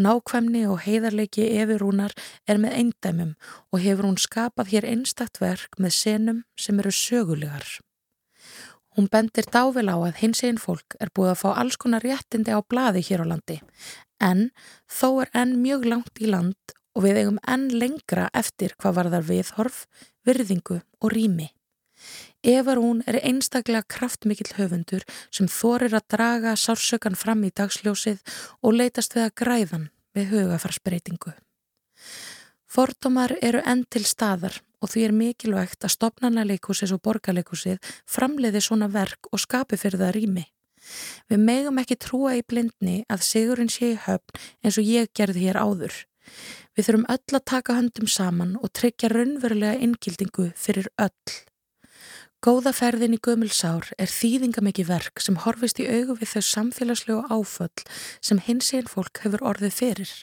Nákvæmni 0.00 0.64
og 0.72 0.80
heiðarleiki 0.86 1.44
Efirúnar 1.60 2.14
er 2.48 2.60
með 2.60 2.76
eindæmum 2.80 3.32
og 3.72 3.82
hefur 3.84 4.08
hún 4.08 4.20
skapað 4.20 4.72
hér 4.72 4.86
einstakt 4.88 5.40
verk 5.42 5.76
með 5.76 5.96
senum 5.98 6.38
sem 6.56 6.80
eru 6.80 6.92
sögulegar. 6.96 7.66
Hún 8.96 9.08
bendir 9.12 9.48
dável 9.52 9.88
á 9.88 9.96
að 9.96 10.18
hins 10.20 10.42
einn 10.44 10.60
fólk 10.60 10.96
er 11.00 11.12
búið 11.12 11.34
að 11.34 11.40
fá 11.42 11.50
alls 11.52 11.76
konar 11.80 12.04
réttindi 12.04 12.52
á 12.52 12.60
bladi 12.60 13.04
hér 13.04 13.24
á 13.24 13.26
landi 13.32 13.60
en 14.20 14.50
þó 14.88 15.22
er 15.24 15.32
enn 15.42 15.58
mjög 15.60 15.86
langt 15.88 16.20
í 16.20 16.28
land 16.28 16.76
og 16.96 17.06
við 17.06 17.22
eigum 17.22 17.40
enn 17.48 17.68
lengra 17.72 18.28
eftir 18.36 18.76
hvað 18.76 18.96
varðar 18.98 19.24
viðhorf, 19.28 19.86
virðingu 20.24 20.80
og 21.00 21.12
rými. 21.12 21.48
Evarún 22.42 23.04
er 23.06 23.20
einstaklega 23.22 23.86
kraftmikill 23.86 24.50
höfundur 24.56 25.04
sem 25.30 25.46
þorir 25.46 25.94
að 25.94 26.08
draga 26.16 26.56
sársökan 26.58 27.14
fram 27.14 27.44
í 27.46 27.52
dagsljósið 27.54 28.18
og 28.62 28.74
leytast 28.74 29.14
við 29.14 29.28
að 29.28 29.36
græðan 29.42 29.84
við 30.16 30.32
hugafarsbreytingu. 30.34 31.34
Fordómar 32.66 33.36
eru 33.42 33.60
enn 33.68 33.84
til 33.86 34.02
staðar 34.08 34.58
og 34.82 34.90
því 34.90 35.04
er 35.06 35.14
mikilvægt 35.14 35.86
að 35.86 35.94
stopnarnaleikúsis 35.94 36.90
og 36.94 37.02
borgarleikúsið 37.06 37.78
framleiði 38.10 38.62
svona 38.64 38.88
verk 38.90 39.30
og 39.30 39.42
skapi 39.44 39.78
fyrir 39.78 40.02
það 40.02 40.14
rými. 40.16 40.44
Við 41.30 41.44
megum 41.46 41.78
ekki 41.78 42.00
trúa 42.00 42.34
í 42.34 42.42
blindni 42.42 43.04
að 43.12 43.22
sigurinn 43.28 43.70
sé 43.70 43.92
í 43.92 44.00
höfn 44.08 44.42
eins 44.64 44.80
og 44.80 44.88
ég 44.88 45.12
gerði 45.14 45.46
hér 45.46 45.60
áður. 45.62 45.94
Við 46.74 46.88
þurfum 46.88 47.08
öll 47.12 47.38
að 47.38 47.46
taka 47.52 47.78
höndum 47.78 48.10
saman 48.10 48.56
og 48.58 48.72
tryggja 48.74 49.12
raunverulega 49.12 49.78
inngildingu 49.86 50.50
fyrir 50.58 50.90
öll. 50.98 51.38
Góðaferðin 52.42 53.12
í 53.14 53.20
gömulsár 53.22 53.92
er 54.02 54.10
þýðingamikið 54.10 54.88
verk 54.88 55.20
sem 55.22 55.36
horfist 55.44 55.78
í 55.78 55.84
augu 55.86 56.16
við 56.18 56.32
þau 56.32 56.42
samfélagslegu 56.48 57.20
áföll 57.30 57.84
sem 58.18 58.40
hins 58.42 58.72
einn 58.74 58.88
fólk 58.90 59.20
hefur 59.22 59.44
orðið 59.46 59.76
fyrir. 59.76 60.14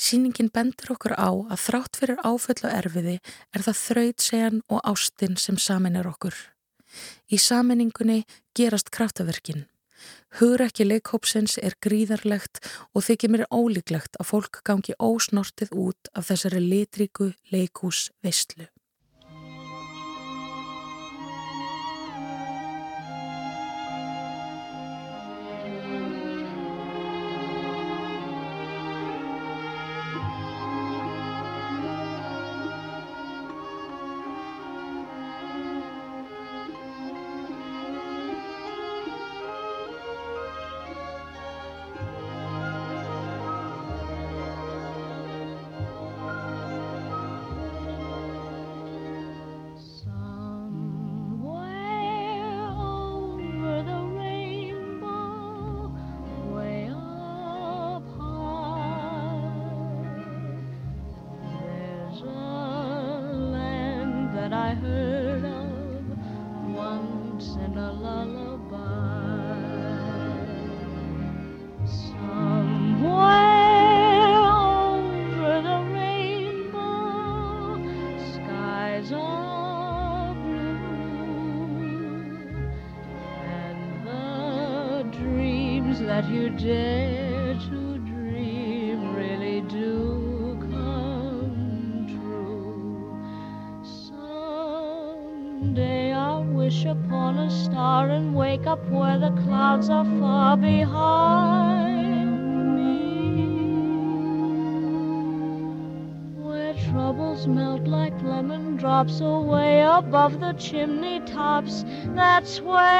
Sýningin 0.00 0.48
bendur 0.54 0.94
okkur 0.94 1.12
á 1.20 1.28
að 1.28 1.60
þrátt 1.66 2.00
fyrir 2.00 2.22
áföll 2.24 2.62
og 2.62 2.72
erfiði 2.72 3.18
er 3.52 3.66
það 3.66 3.80
þrautsegan 3.82 4.62
og 4.72 4.80
ástinn 4.88 5.36
sem 5.36 5.60
samin 5.60 6.00
er 6.00 6.08
okkur. 6.08 6.32
Í 7.28 7.36
saminningunni 7.36 8.22
gerast 8.56 8.88
kraftaverkin. 8.88 9.66
Hugur 10.40 10.64
ekki 10.64 10.88
leikhópsins 10.88 11.58
er 11.60 11.76
gríðarlegt 11.84 12.64
og 12.96 13.04
þykir 13.04 13.36
mér 13.36 13.44
ólíklegt 13.52 14.16
að 14.16 14.30
fólk 14.32 14.62
gangi 14.64 14.96
ósnortið 14.96 15.76
út 15.76 16.08
af 16.16 16.32
þessari 16.32 16.64
litríku 16.64 17.34
leikhús 17.52 18.06
veistlu. 18.24 18.70
Chimney 110.58 111.20
tops. 111.20 111.84
That's 112.14 112.60
where 112.60 112.97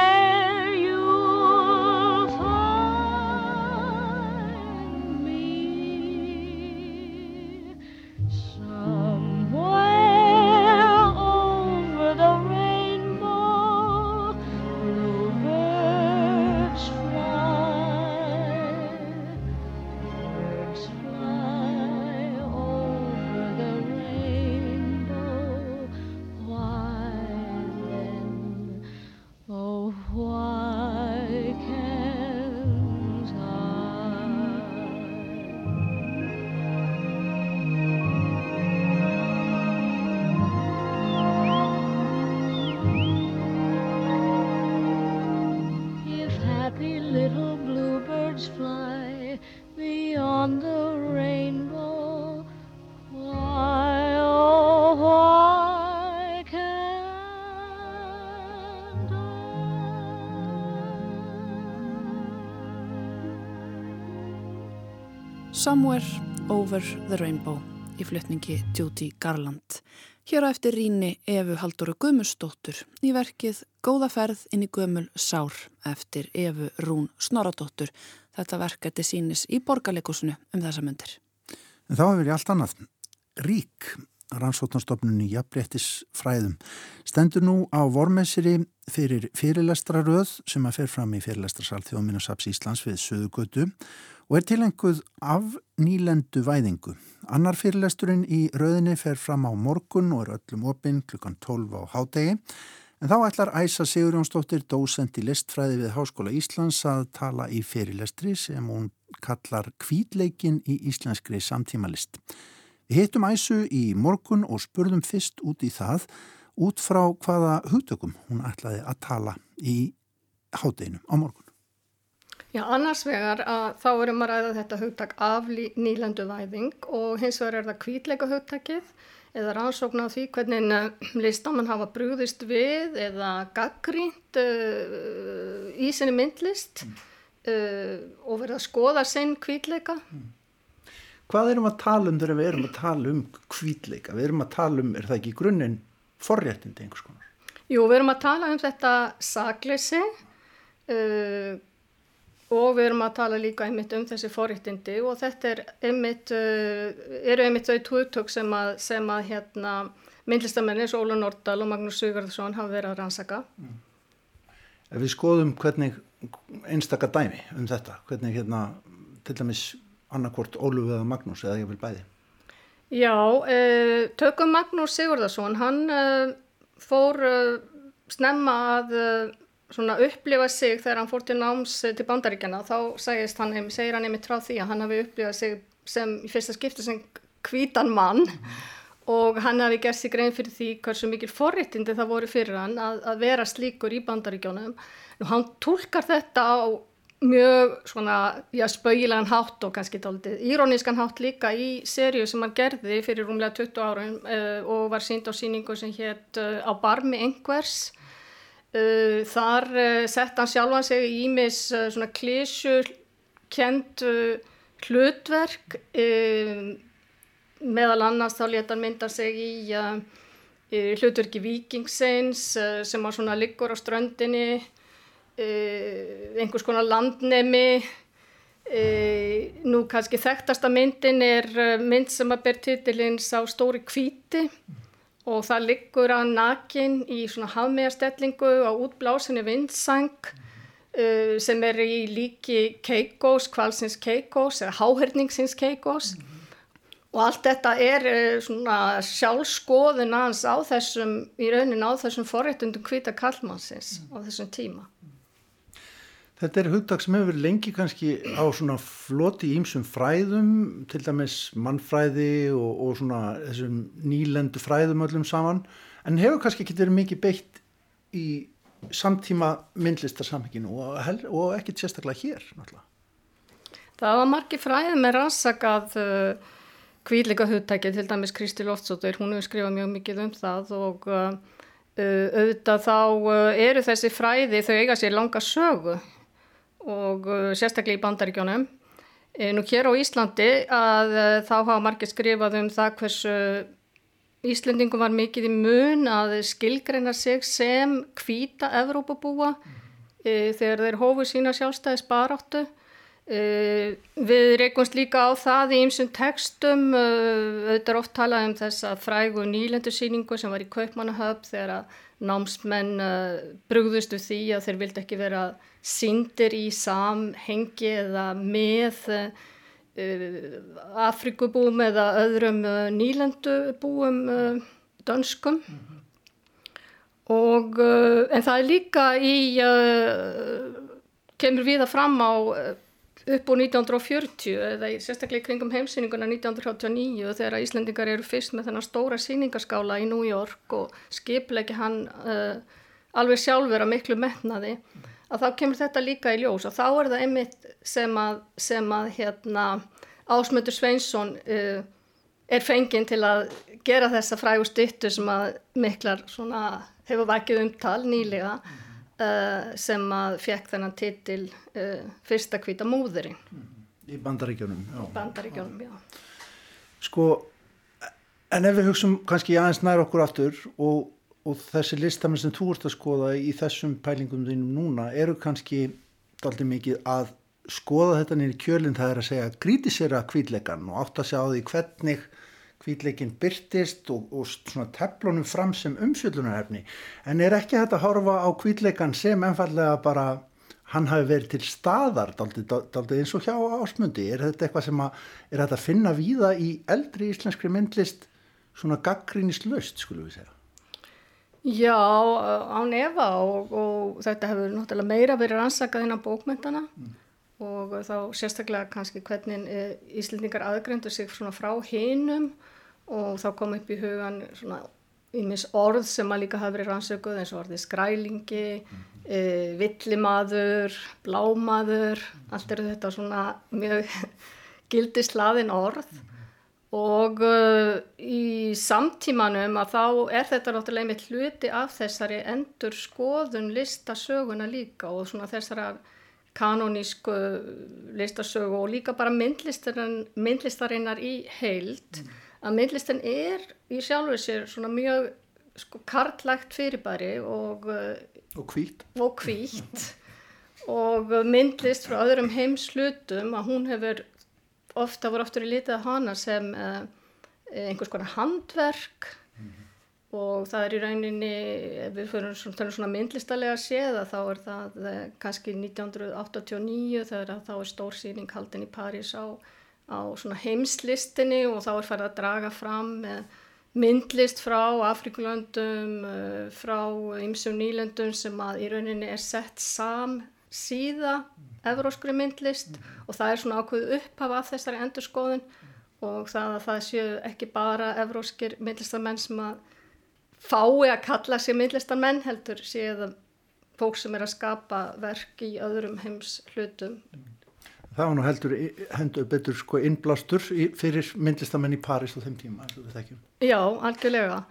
Somewhere 65.59 66.05
Over 66.49 66.79
the 67.09 67.17
Rainbow 67.19 67.57
í 67.99 68.05
flutningi 68.07 68.61
Judy 68.77 69.09
Garland. 69.19 69.81
Hér 70.23 70.45
á 70.47 70.55
eftir 70.55 70.71
ríni 70.71 71.17
Efu 71.27 71.57
Halldóru 71.59 71.97
Gumustóttur 71.99 72.77
í 73.03 73.11
verkið 73.11 73.59
Góða 73.83 74.07
ferð 74.07 74.45
inn 74.55 74.63
í 74.63 74.69
Gumul 74.71 75.09
Sár 75.19 75.51
eftir 75.83 76.29
Efu 76.31 76.69
Rún 76.85 77.09
Snoradóttur. 77.19 77.91
Þetta 78.31 78.59
verkefni 78.61 79.03
sínis 79.03 79.43
í 79.51 79.59
borgarleikusinu 79.59 80.37
um 80.39 80.63
þessa 80.63 80.85
myndir. 80.85 81.17
En 81.91 81.99
þá 81.99 82.05
hefur 82.05 82.29
ég 82.29 82.35
allt 82.37 82.53
annað. 82.55 82.75
Rík, 83.43 83.89
rannsóknarstofnunni 84.31 85.27
Jafnbrettisfræðum, 85.33 86.55
stendur 87.03 87.43
nú 87.43 87.57
á 87.75 87.83
vormessiri 87.83 88.61
fyrir 88.87 89.27
fyrirlestraröð 89.35 90.37
sem 90.47 90.71
að 90.71 90.79
fer 90.79 90.93
fram 90.95 91.19
í 91.19 91.21
fyrirlestrarsal 91.25 91.83
þjóðminnasaps 91.83 92.47
Íslands 92.47 92.85
við 92.87 93.01
Suðugötu 93.03 93.67
og 93.67 93.75
er 94.37 94.45
tilenguð 94.45 94.99
af 95.25 95.55
nýlendu 95.81 96.43
væðingu. 96.45 96.91
Annar 97.33 97.57
fyrirlesturinn 97.57 98.27
í 98.29 98.43
rauðinni 98.53 98.93
fer 99.01 99.17
fram 99.17 99.47
á 99.49 99.53
morgun 99.57 100.11
og 100.13 100.27
er 100.27 100.35
öllum 100.35 100.67
opinn 100.69 100.99
klukkan 101.09 101.33
12 101.41 101.73
á 101.73 101.81
hádegi 101.95 102.35
en 103.01 103.09
þá 103.09 103.15
ætlar 103.25 103.53
Æsa 103.57 103.87
Sigurjónsdóttir 103.89 104.67
dósend 104.69 105.17
í 105.17 105.25
listfræði 105.25 105.79
við 105.81 105.95
Háskóla 105.95 106.35
Íslands 106.35 106.83
að 106.85 107.07
tala 107.17 107.49
í 107.49 107.63
fyrirlestri 107.65 108.35
sem 108.37 108.69
hún 108.69 108.91
kallar 109.25 109.71
kvítleikin 109.81 110.61
í 110.69 110.77
íslenskri 110.93 111.41
samtímalist. 111.41 112.21
Við 112.85 113.01
hittum 113.01 113.25
Æsu 113.25 113.63
í 113.73 113.95
morgun 113.97 114.45
og 114.45 114.61
spurðum 114.61 115.01
fyrst 115.01 115.41
út 115.41 115.65
í 115.65 115.73
það 115.73 116.05
út 116.59 116.85
frá 116.85 117.07
hvaða 117.17 117.61
hugtökum 117.71 118.13
hún 118.29 118.45
ætlaði 118.45 118.85
að 118.85 119.05
tala 119.09 119.39
í 119.57 119.79
hádeginu 120.53 121.01
á 121.09 121.17
morgun. 121.17 121.48
Já, 122.49 122.63
annars 122.65 123.03
vegar 123.05 123.43
að 123.45 123.75
þá 123.77 123.89
erum 123.91 124.23
að 124.25 124.31
ræða 124.31 124.53
þetta 124.57 124.77
hugtak 124.81 125.11
af 125.21 125.49
nýlendu 125.77 126.25
væðing 126.25 126.87
og 126.87 127.19
hins 127.21 127.37
vegar 127.43 127.59
er 127.59 127.67
það 127.67 127.81
kvítleika 127.83 128.29
hugtakið 128.31 128.87
eða 129.37 129.53
rannsókn 129.53 130.01
á 130.01 130.07
því 130.09 130.23
hvernig 130.33 130.71
eh, 130.73 131.11
listamann 131.21 131.69
hafa 131.69 131.91
brúðist 131.93 132.47
við 132.49 132.97
eða 132.97 133.33
gaggrínt 133.53 134.39
uh, 134.41 135.69
í 135.77 135.91
sinni 135.93 136.15
myndlist 136.17 136.87
mm. 136.87 136.97
uh, 137.53 137.95
og 138.25 138.41
verða 138.41 138.57
að 138.57 138.65
skoða 138.65 139.05
sinn 139.05 139.35
kvítleika. 139.37 139.99
Mm. 140.09 140.27
Hvað 141.29 141.53
erum 141.53 141.69
að 141.69 141.77
tala 141.83 142.09
um 142.09 142.17
þegar 142.17 142.39
við 142.41 142.49
erum 142.49 142.65
að 142.65 142.75
tala 142.79 143.13
um 143.13 143.23
kvítleika? 143.53 144.17
Við 144.17 144.31
erum 144.31 144.45
að 144.47 144.53
tala 144.57 144.81
um, 144.81 144.93
er 144.97 145.05
það 145.05 145.19
ekki 145.19 145.35
í 145.35 145.39
grunninn 145.43 145.79
forréttindi 146.17 146.87
einhvers 146.87 147.05
konar? 147.05 147.29
Jú, 147.69 147.85
við 147.85 147.99
erum 147.99 148.15
að 148.15 148.23
tala 148.25 148.49
um 148.49 148.61
þetta 148.65 148.93
sagleysi 149.21 150.01
uh, 150.01 151.59
og 152.49 152.77
við 152.77 152.87
erum 152.87 153.03
að 153.05 153.15
tala 153.19 153.37
líka 153.41 153.65
einmitt 153.67 153.93
um 153.93 154.05
þessi 154.09 154.29
forrættindi 154.33 154.97
og 155.05 155.19
þetta 155.19 155.49
er 155.51 155.61
einmitt, 155.85 156.31
uh, 156.33 157.19
eru 157.21 157.45
einmitt 157.45 157.69
þau 157.69 157.77
tóttök 157.85 158.31
sem 158.33 158.53
að, 158.57 158.71
sem 158.81 159.11
að 159.13 159.27
hérna, 159.29 159.73
myndlistamenni 160.29 160.85
eins 160.85 160.95
og 160.97 161.05
Óla 161.05 161.17
Nordal 161.19 161.61
og 161.61 161.69
Magnús 161.69 161.99
Sigurðarsson 162.01 162.57
hafa 162.57 162.73
verið 162.73 162.93
að 162.93 163.01
rannsaka. 163.03 163.43
Mm. 163.61 163.77
Ef 164.89 165.03
við 165.03 165.13
skoðum 165.13 165.53
hvernig 165.61 165.99
einstakar 166.67 167.11
dæmi 167.13 167.43
um 167.55 167.67
þetta, 167.69 167.99
hvernig 168.09 168.33
hérna 168.39 168.63
til 169.27 169.37
dæmis 169.37 169.63
annarkvort 170.09 170.57
Ólu 170.57 170.87
eða 170.89 171.05
Magnús 171.05 171.45
eða 171.45 171.59
ég 171.61 171.69
vil 171.69 171.79
bæði? 171.81 172.01
Já, 172.89 173.13
uh, 173.13 174.09
tökum 174.17 174.55
Magnús 174.57 174.97
Sigurðarsson, 174.97 175.59
hann 175.61 175.83
uh, 175.93 176.33
fór 176.81 177.21
uh, 177.21 177.59
snemma 178.09 178.57
að 178.79 178.97
svona 179.73 179.99
upplifa 180.01 180.49
sig 180.49 180.79
þegar 180.81 181.01
hann 181.01 181.11
fór 181.11 181.25
til 181.25 181.37
náms 181.39 181.75
eh, 181.87 181.95
til 181.97 182.07
bandaríkjana 182.09 182.63
þá 182.67 182.77
segist 183.01 183.39
hann, 183.41 183.55
segir 183.73 183.97
hann 183.97 184.07
einmitt 184.07 184.27
frá 184.29 184.39
því 184.41 184.59
að 184.63 184.73
hann 184.73 184.83
hafi 184.85 184.99
upplifað 185.05 185.37
sig 185.37 185.55
sem 185.89 186.17
í 186.25 186.31
fyrsta 186.31 186.55
skipti 186.57 186.85
sem 186.85 186.99
kvítan 187.45 187.89
mann. 187.93 188.25
Og 189.09 189.39
hann 189.41 189.61
hafi 189.63 189.79
gert 189.81 189.97
sig 189.97 190.11
grein 190.13 190.35
fyrir 190.35 190.53
því 190.53 190.67
hversu 190.85 191.07
mikil 191.09 191.31
forréttindi 191.33 191.95
það 191.97 192.11
voru 192.11 192.27
fyrir 192.29 192.59
hann 192.59 192.75
að, 192.77 192.99
að 193.09 193.23
vera 193.23 193.45
slíkur 193.47 193.95
í 193.97 194.03
bandaríkjónum 194.05 194.75
og 194.75 195.31
hann 195.31 195.47
tólkar 195.63 196.05
þetta 196.05 196.43
á 196.45 196.57
mjög 197.25 197.73
svona, 197.89 198.17
já, 198.55 198.67
spauilegan 198.71 199.27
hátt 199.27 199.63
og 199.67 199.73
kannski 199.75 199.99
tóltið 199.99 200.39
írónískan 200.53 200.95
hátt 200.95 201.19
líka 201.19 201.51
í 201.51 201.81
sériu 201.83 202.27
sem 202.29 202.45
hann 202.45 202.53
gerði 202.55 203.01
fyrir 203.03 203.27
rúmlega 203.27 203.57
20 203.57 203.81
árum 203.83 204.13
uh, 204.23 204.61
og 204.63 204.85
var 204.93 205.03
sínd 205.03 205.27
á 205.27 205.33
síningu 205.35 205.75
sem 205.75 205.91
hétt 205.97 206.39
uh, 206.39 206.63
á 206.63 206.71
barmi 206.79 207.19
einhvers 207.19 207.89
þar 208.69 209.65
uh, 209.73 210.05
sett 210.05 210.37
hann 210.37 210.49
sjálfan 210.49 210.85
sig 210.85 211.07
í 211.09 211.27
mis 211.33 211.57
svona 211.73 212.09
klísjur 212.13 212.85
kent 213.49 214.03
hlutverk. 214.85 215.79
Meðal 217.59 218.03
annars 218.05 218.37
þá 218.37 218.45
leta 218.47 218.75
hann 218.75 218.83
mynda 218.83 219.09
sig 219.09 219.39
í 219.41 219.73
hlutverki 221.01 221.41
vikingsins 221.41 222.43
sem 222.85 223.03
var 223.03 223.15
svona 223.15 223.33
liggur 223.35 223.73
á 223.73 223.77
ströndinni 223.79 224.61
einhvers 225.39 226.63
konar 226.67 226.85
landnemi. 226.85 227.81
Nú 229.65 229.81
kannski 229.89 230.21
þekktasta 230.21 230.69
myndin 230.69 231.25
er 231.25 231.49
mynd 231.81 232.13
sem 232.13 232.29
að 232.29 232.45
ber 232.45 232.61
titilinn 232.69 233.17
sá 233.17 233.41
stóri 233.49 233.81
kvíti 233.81 234.45
og 235.27 235.43
það 235.45 235.65
liggur 235.67 236.13
að 236.13 236.31
nakin 236.35 237.01
í 237.11 237.25
svona 237.27 237.51
hafmegarstellingu 237.53 238.51
á 238.63 238.71
útblásinni 238.71 239.43
vindsang 239.45 240.13
uh, 240.23 241.35
sem 241.41 241.63
er 241.63 241.81
í 241.83 242.05
líki 242.11 242.79
keikós, 242.85 243.49
kvalsins 243.51 243.97
keikós 243.99 244.61
eða 244.63 244.77
háherningsins 244.79 245.55
keikós 245.59 246.15
mm 246.15 246.21
-hmm. 246.21 246.55
og 247.13 247.21
allt 247.25 247.43
þetta 247.43 247.75
er 247.75 248.07
uh, 248.13 248.41
svona 248.41 249.01
sjálfskoðun 249.01 250.13
aðeins 250.13 250.45
á 250.45 250.55
þessum, 250.71 251.29
í 251.37 251.51
raunin 251.51 251.83
á 251.83 251.91
þessum 251.99 252.25
forréttundum 252.25 252.83
hvita 252.83 253.11
kallmannsins 253.11 253.99
mm 253.99 254.07
-hmm. 254.07 254.15
á 254.15 254.25
þessum 254.25 254.49
tíma. 254.49 254.83
Þetta 256.39 256.61
er 256.61 256.69
hugdag 256.71 257.01
sem 257.03 257.15
hefur 257.17 257.33
verið 257.33 257.43
lengi 257.43 257.71
kannski 257.75 258.13
á 258.31 258.47
svona 258.55 258.77
floti 258.79 259.49
ímsum 259.57 259.83
fræðum, 259.83 260.51
til 260.87 261.01
dæmis 261.03 261.49
mannfræði 261.59 262.53
og, 262.55 262.83
og 262.85 262.93
svona 262.95 263.23
þessum 263.41 263.81
nýlendu 264.07 264.61
fræðum 264.63 265.03
öllum 265.03 265.25
saman, 265.27 265.65
en 266.07 266.19
hefur 266.21 266.39
kannski 266.45 266.63
ekki 266.63 266.77
verið 266.77 266.95
mikið 266.95 267.19
beitt 267.25 267.59
í 268.15 268.27
samtíma 268.95 269.49
myndlistarsamhenginu 269.75 270.77
og, 270.79 271.25
og 271.27 271.57
ekkert 271.57 271.83
sérstaklega 271.83 272.21
hér 272.21 272.45
náttúrulega. 272.55 272.85
Það 273.99 274.19
var 274.21 274.29
margi 274.31 274.59
fræðum 274.63 275.03
með 275.03 275.15
rannsakað 275.17 275.97
uh, 275.99 276.53
kvíðleika 277.09 277.49
hugtæki, 277.49 277.91
til 277.97 278.05
dæmis 278.07 278.31
Kristi 278.37 278.63
Loftsóttur, 278.63 279.19
hún 279.19 279.35
hefur 279.35 279.49
skrifað 279.49 279.75
mjög 279.75 279.91
mikið 279.97 280.23
um 280.23 280.31
það 280.37 280.71
og 280.77 281.09
uh, 281.11 281.35
auðvitað 281.99 282.87
þá 282.87 282.95
uh, 283.27 283.59
eru 283.67 283.83
þessi 283.83 284.13
fræði, 284.13 284.63
þau 284.63 284.77
eiga 284.77 284.97
sér 285.03 285.17
langa 285.17 285.43
sögu 285.43 285.97
og 286.85 287.27
uh, 287.27 287.51
sérstaklega 287.57 287.99
í 287.99 288.03
bandaríkjónum. 288.03 288.67
E, 289.33 289.51
nú 289.55 289.63
hér 289.67 289.89
á 289.89 289.93
Íslandi 289.95 290.49
að 290.67 291.11
uh, 291.13 291.35
þá 291.47 291.53
hafa 291.59 291.81
margir 291.83 292.09
skrifað 292.11 292.57
um 292.61 292.71
það 292.73 292.95
hversu 293.01 293.35
Íslandingum 294.39 295.01
var 295.03 295.11
mikið 295.11 295.49
í 295.49 295.51
mun 295.51 296.07
að 296.07 296.37
skilgreina 296.47 297.11
sig 297.11 297.43
sem 297.43 297.97
kvíta 298.15 298.69
Evrópabúa 298.79 299.57
e, 300.23 300.55
þegar 300.55 300.85
þeir 300.85 300.97
hófu 301.01 301.25
sína 301.27 301.51
sjálfstæðis 301.55 302.05
baráttu. 302.07 302.63
E, 303.29 303.97
við 304.17 304.55
reykumst 304.57 304.95
líka 304.97 305.27
á 305.29 305.37
það 305.37 305.73
í 305.75 305.79
ymsum 305.85 306.07
textum, 306.09 306.87
auðvitað 306.97 307.91
er 307.93 307.99
oft 307.99 308.13
talað 308.17 308.45
um 308.47 308.55
þessa 308.57 308.95
frægu 308.97 309.43
nýlendursýningu 309.45 310.37
sem 310.41 310.49
var 310.49 310.63
í 310.65 310.69
Kaupmannahöfn 310.73 311.51
þegar 311.51 311.73
að 311.75 311.99
námsmenn 312.25 312.97
brugðustu 313.71 314.17
því 314.19 314.39
að 314.55 314.65
þeir 314.65 314.79
vildi 314.81 315.01
ekki 315.03 315.19
vera 315.19 315.43
syndir 315.85 316.55
í 316.57 316.65
samhengi 316.73 317.93
eða 318.01 318.25
með 318.39 318.97
Afrikubúum 321.05 321.79
eða 321.85 322.09
öðrum 322.25 322.59
nýlendubúum 322.97 324.19
dönskum 325.07 325.61
mm 325.61 325.79
-hmm. 325.79 326.03
og 327.37 327.79
en 327.79 328.43
það 328.43 328.57
er 328.57 328.69
líka 328.73 329.05
í 329.21 329.37
kemur 331.37 331.63
við 331.63 331.85
að 331.85 331.93
fram 331.93 332.19
á 332.19 332.31
upp 333.29 333.51
úr 333.53 333.61
1940 333.61 334.55
eða 334.73 334.89
sérstaklega 335.03 335.43
í 335.43 335.45
kringum 335.45 335.71
heimsýninguna 335.73 336.27
1989 336.31 337.35
þegar 337.37 337.61
Íslendingar 337.61 338.09
eru 338.15 338.25
fyrst 338.25 338.55
með 338.57 338.69
þennan 338.69 338.85
stóra 338.85 339.19
síningaskála 339.21 339.99
í 340.01 340.07
New 340.09 340.25
York 340.25 340.75
og 340.75 340.95
skipleiki 341.13 341.77
hann 341.77 342.01
uh, 342.25 342.57
alveg 343.19 343.41
sjálfur 343.41 343.85
að 343.85 343.91
miklu 343.93 344.17
metnaði 344.19 344.75
að 345.29 345.43
þá 345.43 345.47
kemur 345.61 345.77
þetta 345.77 346.03
líka 346.03 346.33
í 346.33 346.41
ljós. 346.41 346.65
Og 346.65 346.73
þá 346.73 346.85
er 346.87 347.11
það 347.11 347.23
einmitt 347.25 347.71
sem 347.85 348.17
að, 348.17 348.41
sem 348.57 348.91
að 348.97 349.13
hérna, 349.19 349.65
Ásmöndur 350.29 350.73
Sveinsson 350.73 351.35
uh, 351.37 351.81
er 352.49 352.65
fenginn 352.65 353.07
til 353.09 353.21
að 353.25 353.47
gera 353.85 354.09
þessa 354.11 354.37
frægu 354.39 354.65
stittu 354.67 355.09
sem 355.13 355.29
að 355.29 355.59
miklar 355.77 356.25
hefur 357.09 357.29
vækið 357.29 357.61
umtal 357.63 357.99
nýlega 358.05 358.57
uh, 359.19 359.75
sem 359.79 360.07
að 360.15 360.39
fekk 360.43 360.73
þennan 360.73 360.95
titil 360.99 361.43
uh, 361.49 362.07
Fyrsta 362.27 362.61
hvita 362.63 362.87
múðurinn. 362.87 363.37
Í 364.09 364.17
bandaríkjónum, 364.23 364.81
já. 364.89 365.05
Í 365.05 365.13
bandaríkjónum, 365.13 365.85
já. 365.85 366.19
Sko, 367.05 367.29
en 368.51 368.67
ef 368.67 368.79
við 368.79 368.89
hugsaum 368.89 369.19
kannski 369.29 369.59
aðeins 369.59 369.83
nær 369.85 370.01
okkur 370.03 370.25
aftur 370.25 370.57
og 370.75 371.07
og 371.47 371.59
þessi 371.71 371.99
listamenn 371.99 372.41
sem 372.41 372.53
þú 372.55 372.73
ert 372.73 372.87
að 372.87 372.95
skoða 372.95 373.33
í 373.37 373.51
þessum 373.55 373.95
pælingum 374.03 374.45
þínum 374.47 374.73
núna 374.75 375.09
eru 375.15 375.37
kannski 375.39 375.85
daldi 376.43 376.67
mikið 376.67 376.99
að 377.09 377.31
skoða 377.69 378.19
þetta 378.21 378.37
nýri 378.39 378.57
kjölinn 378.63 378.97
það 378.97 379.13
er 379.13 379.21
að 379.21 379.27
segja 379.29 379.49
grítisera 379.65 380.21
kvítleikan 380.29 380.87
og 380.89 380.99
átt 381.03 381.21
að 381.21 381.29
sjá 381.31 381.39
því 381.45 381.63
hvernig 381.69 382.25
kvítleikin 382.79 383.33
byrtist 383.39 384.09
og, 384.13 384.29
og 384.31 384.47
svona 384.47 384.87
teflunum 384.95 385.47
fram 385.47 385.73
sem 385.75 385.97
umfjöldunarhefni 385.99 386.85
en 387.27 387.41
er 387.43 387.55
ekki 387.57 387.77
þetta 387.77 387.99
að 387.99 388.05
horfa 388.05 388.37
á 388.45 388.49
kvítleikan 388.61 389.15
sem 389.17 389.43
ennfallega 389.43 389.97
bara 390.03 390.27
hann 390.93 391.09
hafi 391.09 391.27
verið 391.29 391.51
til 391.53 391.65
staðar 391.67 392.33
daldið 392.39 393.19
eins 393.19 393.35
og 393.37 393.45
hjá 393.45 393.53
ásmundi? 393.53 394.29
Er 394.33 394.47
þetta 394.47 394.67
eitthvað 394.67 394.87
sem 394.87 395.03
að, 395.03 395.19
er 395.51 395.63
þetta 395.63 395.77
að 395.77 395.85
finna 395.85 396.13
víða 396.17 396.53
í 396.57 396.69
eldri 396.89 397.29
íslenskri 397.33 397.69
myndlist 397.73 398.25
svona 398.77 398.97
gaggrínist 399.05 399.67
löst 399.69 400.01
skulum 400.01 400.25
við 400.29 400.39
segja? 400.39 400.55
Já, 401.59 401.99
á 401.99 402.79
nefa 402.87 403.27
og, 403.43 403.73
og 403.75 404.21
þetta 404.23 404.53
hefur 404.53 404.71
náttúrulega 404.73 405.11
meira 405.11 405.35
verið 405.37 405.59
rannsakað 405.59 406.05
innan 406.07 406.21
bókmyndana 406.23 406.85
mm. 406.87 407.17
Og 407.59 407.97
þá 408.07 408.31
sérstaklega 408.39 408.87
kannski 408.93 409.21
hvernig 409.21 409.67
eh, 409.67 409.97
Íslendingar 410.19 410.63
aðgrændu 410.63 411.09
sig 411.11 411.27
svona 411.29 411.51
frá 411.51 411.73
hinum 411.83 412.53
og 413.07 413.39
þá 413.41 413.49
kom 413.57 413.73
upp 413.75 413.89
í 413.89 413.97
hugan 413.99 414.43
svona 414.53 414.79
ímis 415.35 415.67
orð 415.77 416.07
sem 416.09 416.31
að 416.31 416.45
líka 416.45 416.59
hafa 416.61 416.73
verið 416.77 416.89
rannsökuð 416.89 417.41
eins 417.41 417.51
og 417.53 417.63
orðið 417.63 417.81
skrælingi, 417.83 418.69
mm 418.79 418.95
-hmm. 418.95 419.27
e, 419.35 419.39
villimaður, 419.77 420.95
blámaður, 421.23 422.17
mm 422.17 422.39
-hmm. 422.39 422.53
allt 422.53 422.71
eru 422.71 422.83
þetta 422.89 423.11
svona 423.11 423.55
mjög 423.71 424.05
gildislaðin 424.91 425.69
orð 425.69 426.11
mm 426.11 426.17
-hmm. 426.17 426.37
og 426.91 427.41
uh, 427.41 428.01
í 428.17 428.73
samtímanum 428.73 429.77
að 429.77 429.91
þá 429.93 430.31
er 430.31 430.45
þetta 430.51 430.71
náttúrulega 430.71 431.01
einmitt 431.01 431.27
hluti 431.29 431.69
af 431.69 431.99
þessari 431.99 432.41
endur 432.45 432.93
skoðun 432.93 433.73
listasöguna 433.73 434.65
líka 434.65 435.07
og 435.07 435.27
svona 435.27 435.45
þessara 435.45 435.97
kanonísku 436.59 437.35
listasögu 438.19 438.83
og 438.83 438.91
líka 438.93 439.15
bara 439.17 439.31
myndlistarinnar 439.33 441.21
í 441.23 441.33
heild 441.59 442.23
að 442.59 442.75
myndlistin 442.75 443.21
er 443.23 443.63
í 443.89 444.01
sjálfur 444.03 444.41
sér 444.41 444.67
svona 444.67 444.91
mjög 444.91 445.31
sko 445.79 446.01
karlægt 446.09 446.75
fyrirbæri 446.75 447.37
og 447.39 447.87
og 448.57 448.65
hvít 448.73 449.05
og, 449.19 449.39
hvít. 449.43 450.09
og 450.87 451.31
myndlist 451.45 452.09
frá 452.09 452.19
öðrum 452.25 452.51
heimslutum 452.51 453.55
að 453.55 453.69
hún 453.69 453.87
hefur 453.87 454.23
ofta 454.99 455.31
voru 455.31 455.45
oftur 455.45 455.63
í 455.63 455.73
litið 455.75 456.03
hana 456.03 456.35
sem 456.35 456.71
uh, 456.73 457.03
einhvers 457.71 458.11
konar 458.11 458.33
handverk 458.35 459.29
mm. 459.29 459.38
Og 460.29 460.67
það 460.69 460.85
er 460.85 460.93
í 460.93 461.01
rauninni 461.03 461.53
ef 462.05 462.13
við 462.13 462.27
fyrir 462.29 462.57
svona, 462.57 462.91
svona 462.93 463.09
myndlistalega 463.09 463.77
séð 463.81 464.19
þá 464.29 464.39
er 464.41 464.59
það 464.67 464.99
uh, 465.01 465.23
kannski 465.41 465.73
1989 465.73 467.25
þegar 467.31 467.63
þá 467.65 467.73
er 467.79 467.91
stórsýning 467.93 468.53
haldin 468.53 468.85
í 468.85 468.91
París 468.93 469.33
á 469.33 469.57
á 470.09 470.33
heimslistinni 470.63 471.65
og 471.69 471.83
þá 471.85 471.91
er 471.95 472.07
farið 472.07 472.27
að 472.27 472.37
draga 472.39 472.69
fram 472.73 473.11
myndlist 473.93 474.61
frá 474.61 475.01
Afrikulöndum, 475.09 476.25
eh, 476.25 476.69
frá 476.69 477.09
ymsum 477.41 477.77
nýlöndum 477.77 478.33
sem 478.33 478.53
að 478.53 478.81
í 478.85 478.89
rauninni 478.89 479.29
er 479.29 479.37
sett 479.37 479.79
sam 479.79 480.43
síða 480.71 481.45
evróskri 481.83 482.33
myndlist. 482.33 482.97
Og 483.27 483.35
það 483.35 483.51
er 483.51 483.57
svona 483.57 483.81
ákveð 483.81 484.13
upphafa 484.19 484.59
af 484.59 484.71
þessari 484.71 485.01
endurskoðun 485.05 485.61
og 486.21 486.49
það 486.49 486.75
að 486.75 486.85
það 486.85 486.99
séu 487.07 487.39
ekki 487.47 487.71
bara 487.73 488.15
evróskir 488.21 488.75
myndlistamenn 488.79 489.37
sem 489.37 489.59
að 489.59 489.77
fái 490.63 491.09
að 491.09 491.21
kalla 491.27 491.59
sér 491.61 491.77
myndlistamenn 491.79 492.43
heldur 492.45 492.81
séu 492.83 493.13
það 493.19 493.37
fólk 493.99 494.17
sem 494.19 494.35
er 494.35 494.45
að 494.45 494.53
skapa 494.55 495.03
verk 495.19 495.63
í 495.65 495.75
öðrum 495.83 496.19
heims 496.23 496.59
hlutum 496.73 497.19
það 498.15 498.25
var 498.25 498.35
nú 498.35 498.45
heldur 498.45 498.75
hendur 499.15 499.47
betur 499.49 499.77
sko 499.77 500.01
innblástur 500.03 500.63
fyrir 500.63 501.31
myndlistamenn 501.35 501.95
í 501.95 502.01
Paris 502.03 502.35
á 502.35 502.43
þeim 502.43 502.57
tíma 502.59 502.87
Já, 503.59 503.79
algjörlega. 503.79 504.63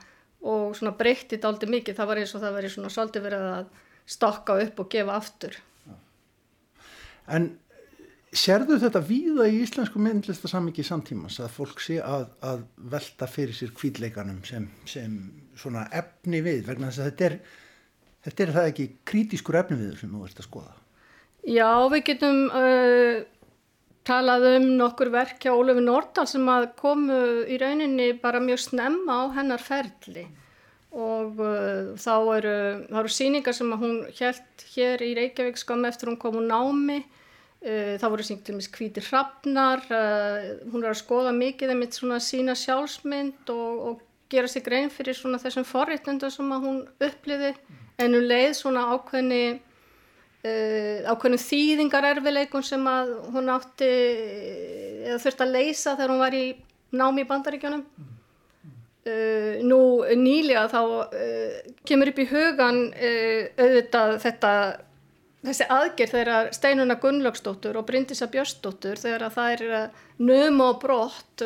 Og 0.49 0.77
svona 0.79 0.95
breyttið 0.97 1.47
aldrei 1.49 1.71
mikið. 1.79 1.97
Það 1.99 2.11
var 2.11 2.21
eins 2.23 2.35
og 2.37 2.43
það 2.45 2.59
verið 2.59 2.75
svona 2.75 2.91
svolítið 2.95 3.25
verið 3.27 3.47
að 3.53 3.73
stokka 4.09 4.57
upp 4.65 4.83
og 4.83 4.91
gefa 4.95 5.17
aftur. 5.19 5.59
Já. 5.85 5.97
En 7.37 7.49
sérðu 8.37 8.77
þetta 8.83 9.01
víða 9.05 9.47
í 9.49 9.63
íslensku 9.63 10.01
myndlistasammingi 10.03 10.85
samtímas 10.85 11.39
að 11.41 11.55
fólk 11.55 11.81
sé 11.81 11.97
að, 12.05 12.27
að 12.45 12.67
velta 12.93 13.29
fyrir 13.31 13.57
sér 13.57 13.73
kvítleikanum 13.77 14.43
sem, 14.45 14.69
sem 14.89 15.17
svona 15.57 15.87
efni 15.97 16.43
við 16.45 16.67
vegna 16.69 16.91
þess 16.91 17.05
að 17.05 17.11
þetta 17.11 17.29
er 17.29 17.39
þetta 18.27 18.45
er 18.45 18.55
það 18.57 18.71
ekki 18.73 18.87
krítiskur 19.09 19.59
efni 19.61 19.79
við 19.81 19.97
sem 20.03 20.13
þú 20.13 20.27
ert 20.27 20.43
að 20.43 20.49
skoða? 20.49 20.77
Já, 21.49 21.71
við 21.89 22.03
getum 22.11 22.41
uh, 22.53 23.21
talað 24.09 24.49
um 24.57 24.67
nokkur 24.81 25.13
verk 25.15 25.39
hjá 25.45 25.55
Ólöfi 25.55 25.85
Nordal 25.85 26.27
sem 26.29 26.45
að 26.53 26.71
komu 26.81 27.21
í 27.49 27.57
rauninni 27.61 28.11
bara 28.21 28.43
mjög 28.43 28.61
snemma 28.67 29.23
á 29.25 29.37
hennar 29.39 29.63
ferli. 29.63 30.27
Og 30.99 31.41
uh, 31.41 31.95
þá 32.01 32.15
eru, 32.39 32.57
eru 33.01 33.13
síningar 33.13 33.57
sem 33.57 33.73
hún 33.81 34.03
held 34.19 34.67
hér 34.75 35.05
í 35.05 35.15
Reykjavík 35.17 35.61
skam 35.61 35.87
eftir 35.89 36.11
hún 36.11 36.21
kom 36.21 36.41
úr 36.41 36.49
námi 36.49 37.03
uh, 37.69 37.95
þá 38.01 38.07
voru 38.09 38.25
og 38.27 38.57
með 38.57 38.67
skvíti 38.67 39.05
hrafnar 39.11 39.85
uh, 39.93 40.51
hún 40.73 40.83
er 40.83 40.93
að 40.95 41.01
skoða 41.03 41.37
mikið 41.37 41.75
um 41.75 41.85
eitt 41.85 42.01
svona 42.01 42.19
sína 42.25 42.57
sjálfsmynd 42.59 43.53
og, 43.55 43.81
og 43.91 44.05
gera 44.33 44.49
sig 44.51 44.65
grein 44.65 44.91
fyrir 44.93 45.17
svona 45.17 45.41
þessum 45.41 45.65
forréttundu 45.69 46.31
sem 46.33 46.51
hún 46.53 46.83
uppliði 47.01 47.55
en 47.99 48.15
hún 48.15 48.29
leið 48.29 48.53
svona 48.59 48.89
ákveðni 48.97 49.43
Uh, 50.39 51.03
ákveðnum 51.11 51.41
þýðingarerfileikun 51.43 52.63
sem 52.63 52.85
hún 53.35 53.49
átti 53.51 53.89
eða 55.03 55.17
þurfti 55.19 55.43
að 55.43 55.51
leysa 55.57 55.97
þegar 55.97 56.13
hún 56.13 56.21
var 56.23 56.37
í 56.39 56.43
námi 56.95 57.25
í 57.25 57.27
bandaríkjónum 57.27 57.83
uh, 57.83 59.57
nú 59.67 59.81
nýlega 60.15 60.69
þá 60.71 60.79
uh, 60.85 61.57
kemur 61.91 62.13
upp 62.13 62.23
í 62.23 62.29
hugan 62.31 62.79
auðvitað 62.95 64.15
þetta 64.29 64.53
þessi 65.47 65.69
aðgerð 65.71 66.15
þegar 66.17 66.53
Steinuna 66.57 66.99
Gunnlaugsdóttur 67.03 67.79
og 67.79 67.87
Bryndisa 67.89 68.27
Björnsdóttur 68.33 68.99
þegar 69.01 69.29
að 69.29 69.37
það 69.37 69.53
er 69.55 69.91
nöm 70.19 70.63
og 70.65 70.81
brott 70.83 71.45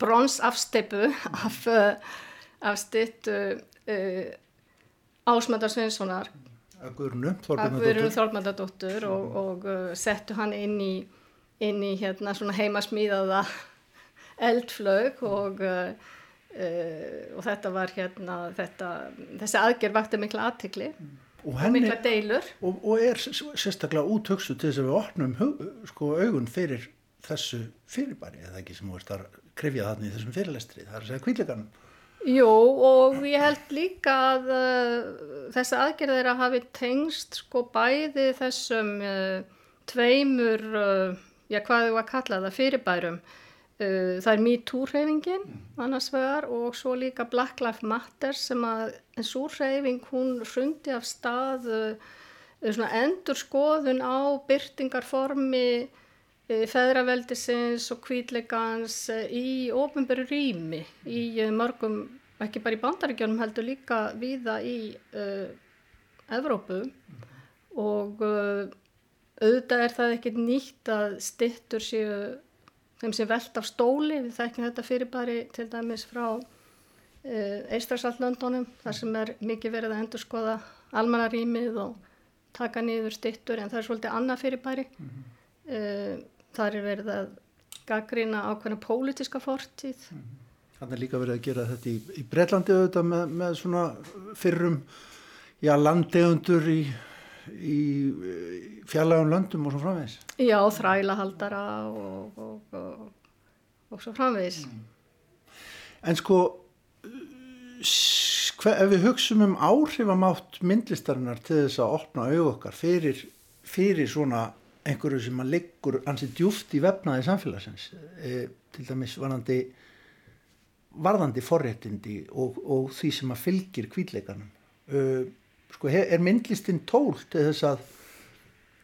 bronsafsteipu 0.00 1.10
af, 1.44 1.66
af 2.64 2.78
stitt 2.80 3.28
Ásmöndar 5.28 5.70
Sveinssonar. 5.70 6.30
Að 6.80 6.94
Guðrunu 6.96 8.12
Þormandadóttur 8.14 9.04
og, 9.10 9.34
og 9.36 9.66
uh, 9.68 9.90
settu 9.98 10.36
hann 10.38 10.54
inn 10.56 10.78
í, 10.80 10.94
inn 11.60 11.82
í 11.84 11.92
hérna, 12.00 12.32
heimasmíðaða 12.56 13.42
eldflög 14.50 15.20
og, 15.28 15.60
uh, 15.60 16.14
uh, 16.56 17.18
og 17.36 17.44
þetta 17.44 17.74
var 17.74 17.92
hérna, 17.96 18.38
þetta, 18.56 18.92
þessi 19.42 19.60
aðgerð 19.60 19.98
vakti 19.98 20.22
mikla 20.22 20.48
aðtikli 20.48 20.88
og, 21.44 21.52
og 21.54 21.74
mikla 21.74 21.98
deilur 22.04 22.48
og, 22.60 22.80
og 22.84 23.04
er 23.04 23.20
sérstaklega 23.20 24.06
útöksu 24.06 24.56
til 24.56 24.70
þess 24.70 24.82
að 24.82 24.88
við 24.88 24.96
opnum 25.00 25.36
hug, 25.40 25.62
sko, 25.90 26.14
augun 26.20 26.48
fyrir 26.50 26.88
þessu 27.26 27.66
fyrirbæri 27.90 28.42
eða 28.46 28.62
ekki 28.62 28.78
sem 28.78 28.90
þú 28.90 29.00
ert 29.00 29.14
að 29.16 29.28
krifja 29.60 29.90
þarna 29.90 30.08
í 30.08 30.12
þessum 30.14 30.36
fyrirlestri 30.36 30.86
það 30.86 30.98
er 30.98 31.04
að 31.04 31.10
segja 31.10 31.24
kvíleganum 31.26 31.70
Jú 32.28 32.48
og 32.84 33.22
ég 33.24 33.40
held 33.40 33.70
líka 33.72 34.12
að 34.34 34.48
uh, 34.52 35.04
þessi 35.54 35.76
aðgerðir 35.80 36.28
að 36.28 36.42
hafi 36.42 36.60
tengst 36.76 37.38
sko 37.40 37.62
bæði 37.72 38.26
þessum 38.36 38.90
uh, 39.00 39.38
tveimur, 39.88 40.64
uh, 40.76 41.14
já 41.48 41.62
hvað 41.64 41.86
þú 41.88 41.96
að 41.96 42.10
kalla 42.10 42.40
það, 42.44 42.56
fyrirbærum. 42.58 43.16
Uh, 43.80 44.18
það 44.20 44.32
er 44.34 44.42
MeToo-hreyfingin 44.44 45.44
annars 45.80 46.10
vegar 46.12 46.44
og 46.52 46.74
svo 46.76 46.92
líka 47.00 47.24
Black 47.32 47.62
Lives 47.64 47.80
Matter 47.80 48.36
sem 48.36 48.60
að 48.68 48.90
en 49.16 49.24
svo 49.24 49.46
hreyfing 49.48 50.02
hún 50.10 50.34
hrundi 50.44 50.92
af 50.92 51.06
stað 51.08 51.68
uh, 51.72 52.10
svona 52.60 52.90
endur 53.00 53.40
skoðun 53.40 54.02
á 54.04 54.36
byrtingarformi 54.50 55.64
uh, 55.88 56.66
feðraveldisins 56.68 57.88
og 57.94 58.02
kvítleikans 58.04 58.98
í 59.32 59.72
ofinböru 59.72 60.28
rými 60.28 60.82
í 61.08 61.48
mörgum 61.48 62.02
ekki 62.44 62.60
bara 62.64 62.76
í 62.76 62.82
bandaríkjónum 62.84 63.40
heldur 63.40 63.66
líka 63.66 64.00
viða 64.20 64.60
í 64.64 64.76
uh, 65.16 65.48
Evrópu. 66.30 66.84
Og 67.80 68.22
uh, 68.24 68.68
auðvitað 69.40 69.84
er 69.84 69.96
það 69.96 70.14
ekkert 70.16 70.38
nýtt 70.44 70.92
að 70.92 71.18
stittur 71.24 71.84
séu 71.84 72.14
þeim 73.00 73.14
sem 73.16 73.28
veld 73.28 73.60
af 73.60 73.66
stóli, 73.68 74.20
við 74.26 74.34
þekkjum 74.36 74.66
þetta 74.68 74.86
fyrirbæri 74.86 75.38
til 75.56 75.68
dæmis 75.72 76.06
frá 76.08 76.26
uh, 76.36 77.60
Eistrasaltlöndunum 77.76 78.66
þar 78.82 78.98
sem 79.00 79.16
er 79.16 79.34
mikið 79.40 79.76
verið 79.76 79.94
að 79.94 80.04
endur 80.04 80.24
skoða 80.24 80.58
almanarímið 80.90 81.78
og 81.80 81.96
taka 82.56 82.82
niður 82.82 83.14
stittur 83.14 83.60
en 83.62 83.70
það 83.70 83.78
er 83.78 83.86
svolítið 83.86 84.16
annað 84.18 84.42
fyrirbæri 84.42 84.84
mm 84.90 85.08
-hmm. 85.08 86.22
þar 86.52 86.76
er 86.76 86.82
verið 86.82 87.10
að 87.14 87.28
gaggrina 87.86 88.42
ákveðna 88.50 88.80
pólitíska 88.82 89.38
fortíð 89.40 90.00
mm 90.10 90.18
-hmm. 90.18 90.40
Þannig 90.80 90.96
er 90.96 91.00
líka 91.02 91.18
verið 91.20 91.34
að 91.34 91.42
gera 91.44 91.66
þetta 91.68 91.90
í, 91.90 91.96
í 92.16 92.22
Breitlandi 92.24 92.72
auðvitað 92.72 93.04
með, 93.04 93.32
með 93.42 93.56
svona 93.60 93.80
fyrrum 94.40 94.76
já, 95.60 95.74
landegundur 95.76 96.68
í, 96.72 96.78
í 97.56 97.80
fjarlagun 98.90 99.32
löndum 99.32 99.66
og 99.66 99.74
svo 99.74 99.82
framvegis. 99.82 100.16
Já, 100.40 100.58
þrælahaldara 100.76 101.64
og, 101.90 102.38
og, 102.38 102.78
og, 102.78 103.42
og 103.90 104.02
svo 104.02 104.14
framvegis. 104.16 104.62
Mm. 104.66 104.86
En 106.10 106.16
sko, 106.16 106.38
hver, 108.60 108.76
ef 108.76 108.94
við 108.94 109.04
hugsaum 109.08 109.44
um 109.48 109.58
áhrifamátt 109.58 110.62
myndlistarinnar 110.64 111.42
til 111.44 111.64
þess 111.64 111.82
að 111.82 111.98
opna 111.98 112.30
auð 112.30 112.54
okkar 112.54 112.76
fyrir 112.76 113.26
fyrir 113.70 114.08
svona 114.08 114.48
einhverju 114.88 115.20
sem 115.26 115.42
að 115.42 115.52
liggur 115.54 116.00
ansið 116.08 116.32
djúft 116.38 116.72
í 116.74 116.80
vefnaði 116.82 117.26
samfélagsins 117.26 117.90
e, 118.24 118.46
til 118.72 118.86
dæmis 118.88 119.16
varðandi 119.20 119.58
varðandi 121.04 121.42
forréttindi 121.44 122.16
og, 122.32 122.56
og 122.64 122.88
því 122.96 123.10
sem 123.14 123.34
að 123.34 123.42
fylgir 123.44 123.86
kvítleikanum 123.92 124.48
uh, 124.90 125.28
sko, 125.74 125.88
er 125.88 126.22
myndlistinn 126.22 126.84
tól 126.86 127.14
til 127.30 127.50
þess 127.50 127.66
að 127.72 127.86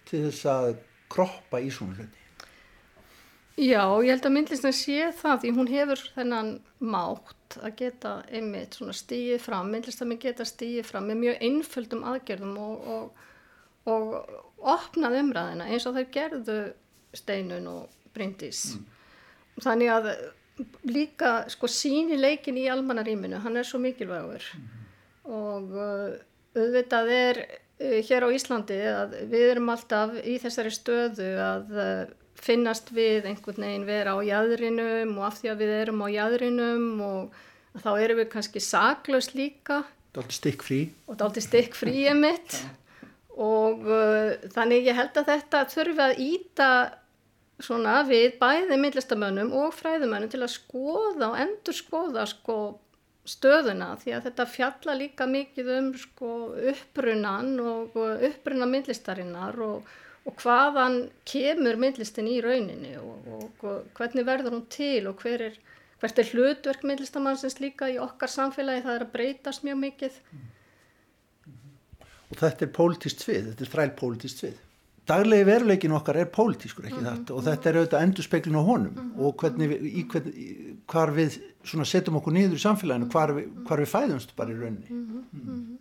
til 0.06 0.22
þess 0.28 0.46
að 0.46 0.70
kroppa 1.10 1.60
í 1.62 1.70
svona 1.70 1.98
hluti 1.98 2.26
Já, 3.56 3.88
ég 4.04 4.10
held 4.12 4.26
að 4.28 4.34
myndlistin 4.34 4.74
sé 4.76 5.06
það 5.16 5.38
því 5.42 5.50
hún 5.56 5.68
hefur 5.70 6.00
þennan 6.12 6.48
mátt 6.92 7.54
að 7.56 7.78
geta 7.78 8.10
einmitt 8.28 8.76
svona 8.76 8.92
stíið 8.92 9.38
fram, 9.40 9.70
myndlistami 9.72 10.18
geta 10.20 10.44
stíið 10.44 10.84
fram 10.84 11.06
með 11.08 11.22
mjög 11.22 11.38
einföldum 11.48 12.02
aðgerðum 12.10 12.58
og, 12.60 12.90
og, 12.92 13.22
og 13.88 14.68
opnað 14.74 15.16
umræðina 15.22 15.70
eins 15.70 15.88
og 15.88 15.96
þeir 15.96 16.12
gerðu 16.18 16.58
steinun 17.16 17.70
og 17.72 18.10
brindis. 18.12 18.74
Mm. 18.76 18.84
Þannig 19.64 19.92
að 19.94 20.10
líka 20.92 21.32
sko 21.52 21.70
síni 21.72 22.20
leikin 22.20 22.60
í 22.60 22.68
almannaríminu, 22.72 23.40
hann 23.40 23.56
er 23.56 23.64
svo 23.64 23.80
mikilvægur 23.80 24.44
mm 24.52 24.66
-hmm. 24.66 25.32
og 25.32 25.72
uh, 25.72 26.20
auðvitað 26.56 27.10
er 27.14 27.42
uh, 27.46 27.98
hér 28.08 28.26
á 28.26 28.28
Íslandi 28.34 28.78
að 28.92 29.18
við 29.32 29.48
erum 29.52 29.72
alltaf 29.74 30.16
í 30.22 30.38
þessari 30.42 30.72
stöðu 30.74 31.28
að 31.42 31.76
uh, 31.76 32.14
finnast 32.36 32.92
við 32.94 33.28
einhvern 33.30 33.64
veginn 33.64 33.86
vera 33.88 34.16
á 34.16 34.20
jæðrinum 34.24 35.14
og 35.16 35.28
af 35.30 35.38
því 35.40 35.52
að 35.52 35.62
við 35.62 35.74
erum 35.80 36.02
á 36.04 36.08
jæðrinum 36.12 36.88
og 37.06 37.38
þá 37.82 37.90
erum 37.94 38.20
við 38.20 38.28
kannski 38.32 38.62
saklaus 38.64 39.32
líka. 39.36 39.82
Daldi 40.16 40.36
stikk 40.36 40.64
frí. 40.64 40.80
Og 41.08 41.18
daldi 41.20 41.42
stikk 41.44 41.76
frí 41.76 42.06
emitt 42.10 42.60
og 43.36 43.84
uh, 43.84 44.36
þannig 44.54 44.88
ég 44.88 44.96
held 44.96 45.18
að 45.20 45.34
þetta 45.34 45.66
þurfi 45.72 46.04
að 46.06 46.22
íta 46.24 46.70
svona 47.62 48.00
við 48.08 48.36
bæði 48.40 48.78
myndlistamönnum 48.80 49.52
og 49.56 49.74
fræðumönnum 49.76 50.32
til 50.32 50.42
að 50.42 50.54
skoða 50.54 51.30
og 51.30 51.38
endur 51.40 51.76
skoða 51.76 52.26
sko 52.28 52.56
stöðuna 53.28 53.92
því 54.00 54.16
að 54.16 54.26
þetta 54.28 54.46
fjalla 54.50 54.96
líka 54.96 55.26
mikið 55.30 55.70
um 55.76 55.92
sko 55.98 56.32
upprunan 56.72 57.54
og 57.60 57.96
uppruna 57.98 58.68
myndlistarinnar 58.70 59.58
og, 59.66 59.86
og 60.26 60.42
hvaðan 60.42 60.98
kemur 61.28 61.78
myndlistin 61.82 62.30
í 62.30 62.40
rauninni 62.44 62.96
og, 63.00 63.30
og, 63.36 63.64
og 63.66 63.88
hvernig 63.98 64.26
verður 64.28 64.58
hún 64.58 64.66
til 64.72 65.06
og 65.10 65.24
hver 65.24 65.48
er, 65.50 65.56
hvert 66.02 66.20
er 66.22 66.30
hlutverk 66.32 66.84
myndlistamannsins 66.86 67.58
líka 67.62 67.90
í 67.92 67.98
okkar 68.02 68.32
samfélagi 68.32 68.84
það 68.86 68.98
er 68.98 69.06
að 69.08 69.16
breytast 69.16 69.66
mjög 69.66 69.82
mikið. 69.86 70.20
Og 72.26 72.38
þetta 72.40 72.66
er 72.66 72.72
pólitist 72.74 73.22
svið, 73.22 73.52
þetta 73.52 73.66
er 73.66 73.74
þræl 73.74 73.90
pólitist 73.98 74.42
svið 74.42 74.62
daglegi 75.06 75.46
veruleikin 75.46 75.94
okkar 75.96 76.18
er 76.20 76.30
pólitískur 76.34 76.88
ekki 76.88 76.98
mm 76.98 77.06
-hmm. 77.06 77.16
þetta 77.20 77.34
og 77.34 77.44
þetta 77.46 77.68
er 77.70 77.78
auðvitað 77.78 78.04
endurspeglin 78.06 78.60
á 78.60 78.62
honum 78.68 78.92
mm 78.92 79.02
-hmm. 79.02 79.24
og 79.24 79.36
hvernig 79.40 79.70
við, 79.70 79.80
í, 79.86 80.02
hvern, 80.10 80.28
hvar 80.86 81.10
við 81.14 81.38
setjum 81.84 82.16
okkur 82.16 82.32
niður 82.32 82.58
í 82.58 82.66
samfélaginu 82.66 83.10
hvar 83.14 83.34
við, 83.36 83.48
hvar 83.66 83.80
við 83.80 83.92
fæðumst 83.94 84.36
bara 84.36 84.50
í 84.50 84.60
rauninni 84.60 84.90
mm 84.90 85.24
-hmm. 85.32 85.76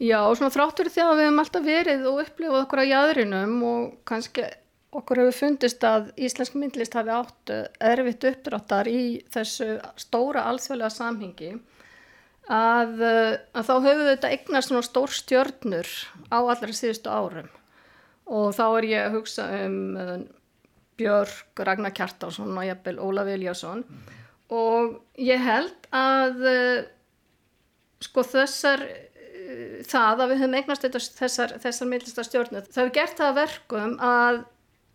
Já 0.00 0.20
og 0.24 0.36
svona 0.36 0.54
þráttur 0.54 0.88
því 0.88 1.02
að 1.04 1.16
við 1.16 1.26
hefum 1.26 1.38
alltaf 1.38 1.64
verið 1.64 2.06
og 2.08 2.20
upplifað 2.22 2.62
okkur 2.62 2.80
á 2.80 2.90
jæðrinum 2.94 3.62
og 3.62 3.92
kannski 4.04 4.44
okkur 4.90 5.18
hefur 5.20 5.36
fundist 5.38 5.84
að 5.84 6.10
Íslensk 6.16 6.54
myndlist 6.54 6.94
hafi 6.94 7.10
átt 7.10 7.50
erfitt 7.80 8.24
uppdráttar 8.24 8.88
í 8.88 9.22
þessu 9.30 9.78
stóra 9.96 10.46
alþjóðlega 10.48 10.90
samhengi 10.90 11.52
að, 12.48 13.02
að 13.54 13.64
þá 13.68 13.74
við 13.84 14.02
þetta 14.08 14.32
eignast 14.34 14.68
svona 14.68 14.82
stór 14.82 15.14
stjörnur 15.14 15.88
á 16.32 16.38
allra 16.40 16.72
síðustu 16.72 17.12
árum 17.12 17.50
og 18.30 18.52
þá 18.54 18.64
er 18.68 18.86
ég 18.90 19.08
að 19.08 19.16
hugsa 19.18 19.48
um 19.66 20.28
Björg, 21.00 21.62
Ragnar 21.66 21.94
Kjartánsson 21.96 22.56
og 22.56 22.66
jæfnvel 22.66 22.98
Ólaf 23.00 23.28
Viljásson 23.30 23.84
mm. 23.84 24.16
og 24.56 24.98
ég 25.20 25.40
held 25.40 25.88
að 25.96 26.42
uh, 26.50 26.80
sko 28.04 28.24
þessar 28.26 28.84
uh, 28.84 29.76
það 29.88 30.24
að 30.24 30.32
við 30.32 30.42
höfum 30.44 30.56
eignast 30.60 30.88
þessar, 31.18 31.56
þessar 31.62 31.90
millista 31.90 32.24
stjórnur, 32.26 32.66
það 32.68 32.82
hefur 32.84 32.96
gert 33.00 33.22
það 33.22 33.38
verkum 33.40 33.94
að 34.04 34.42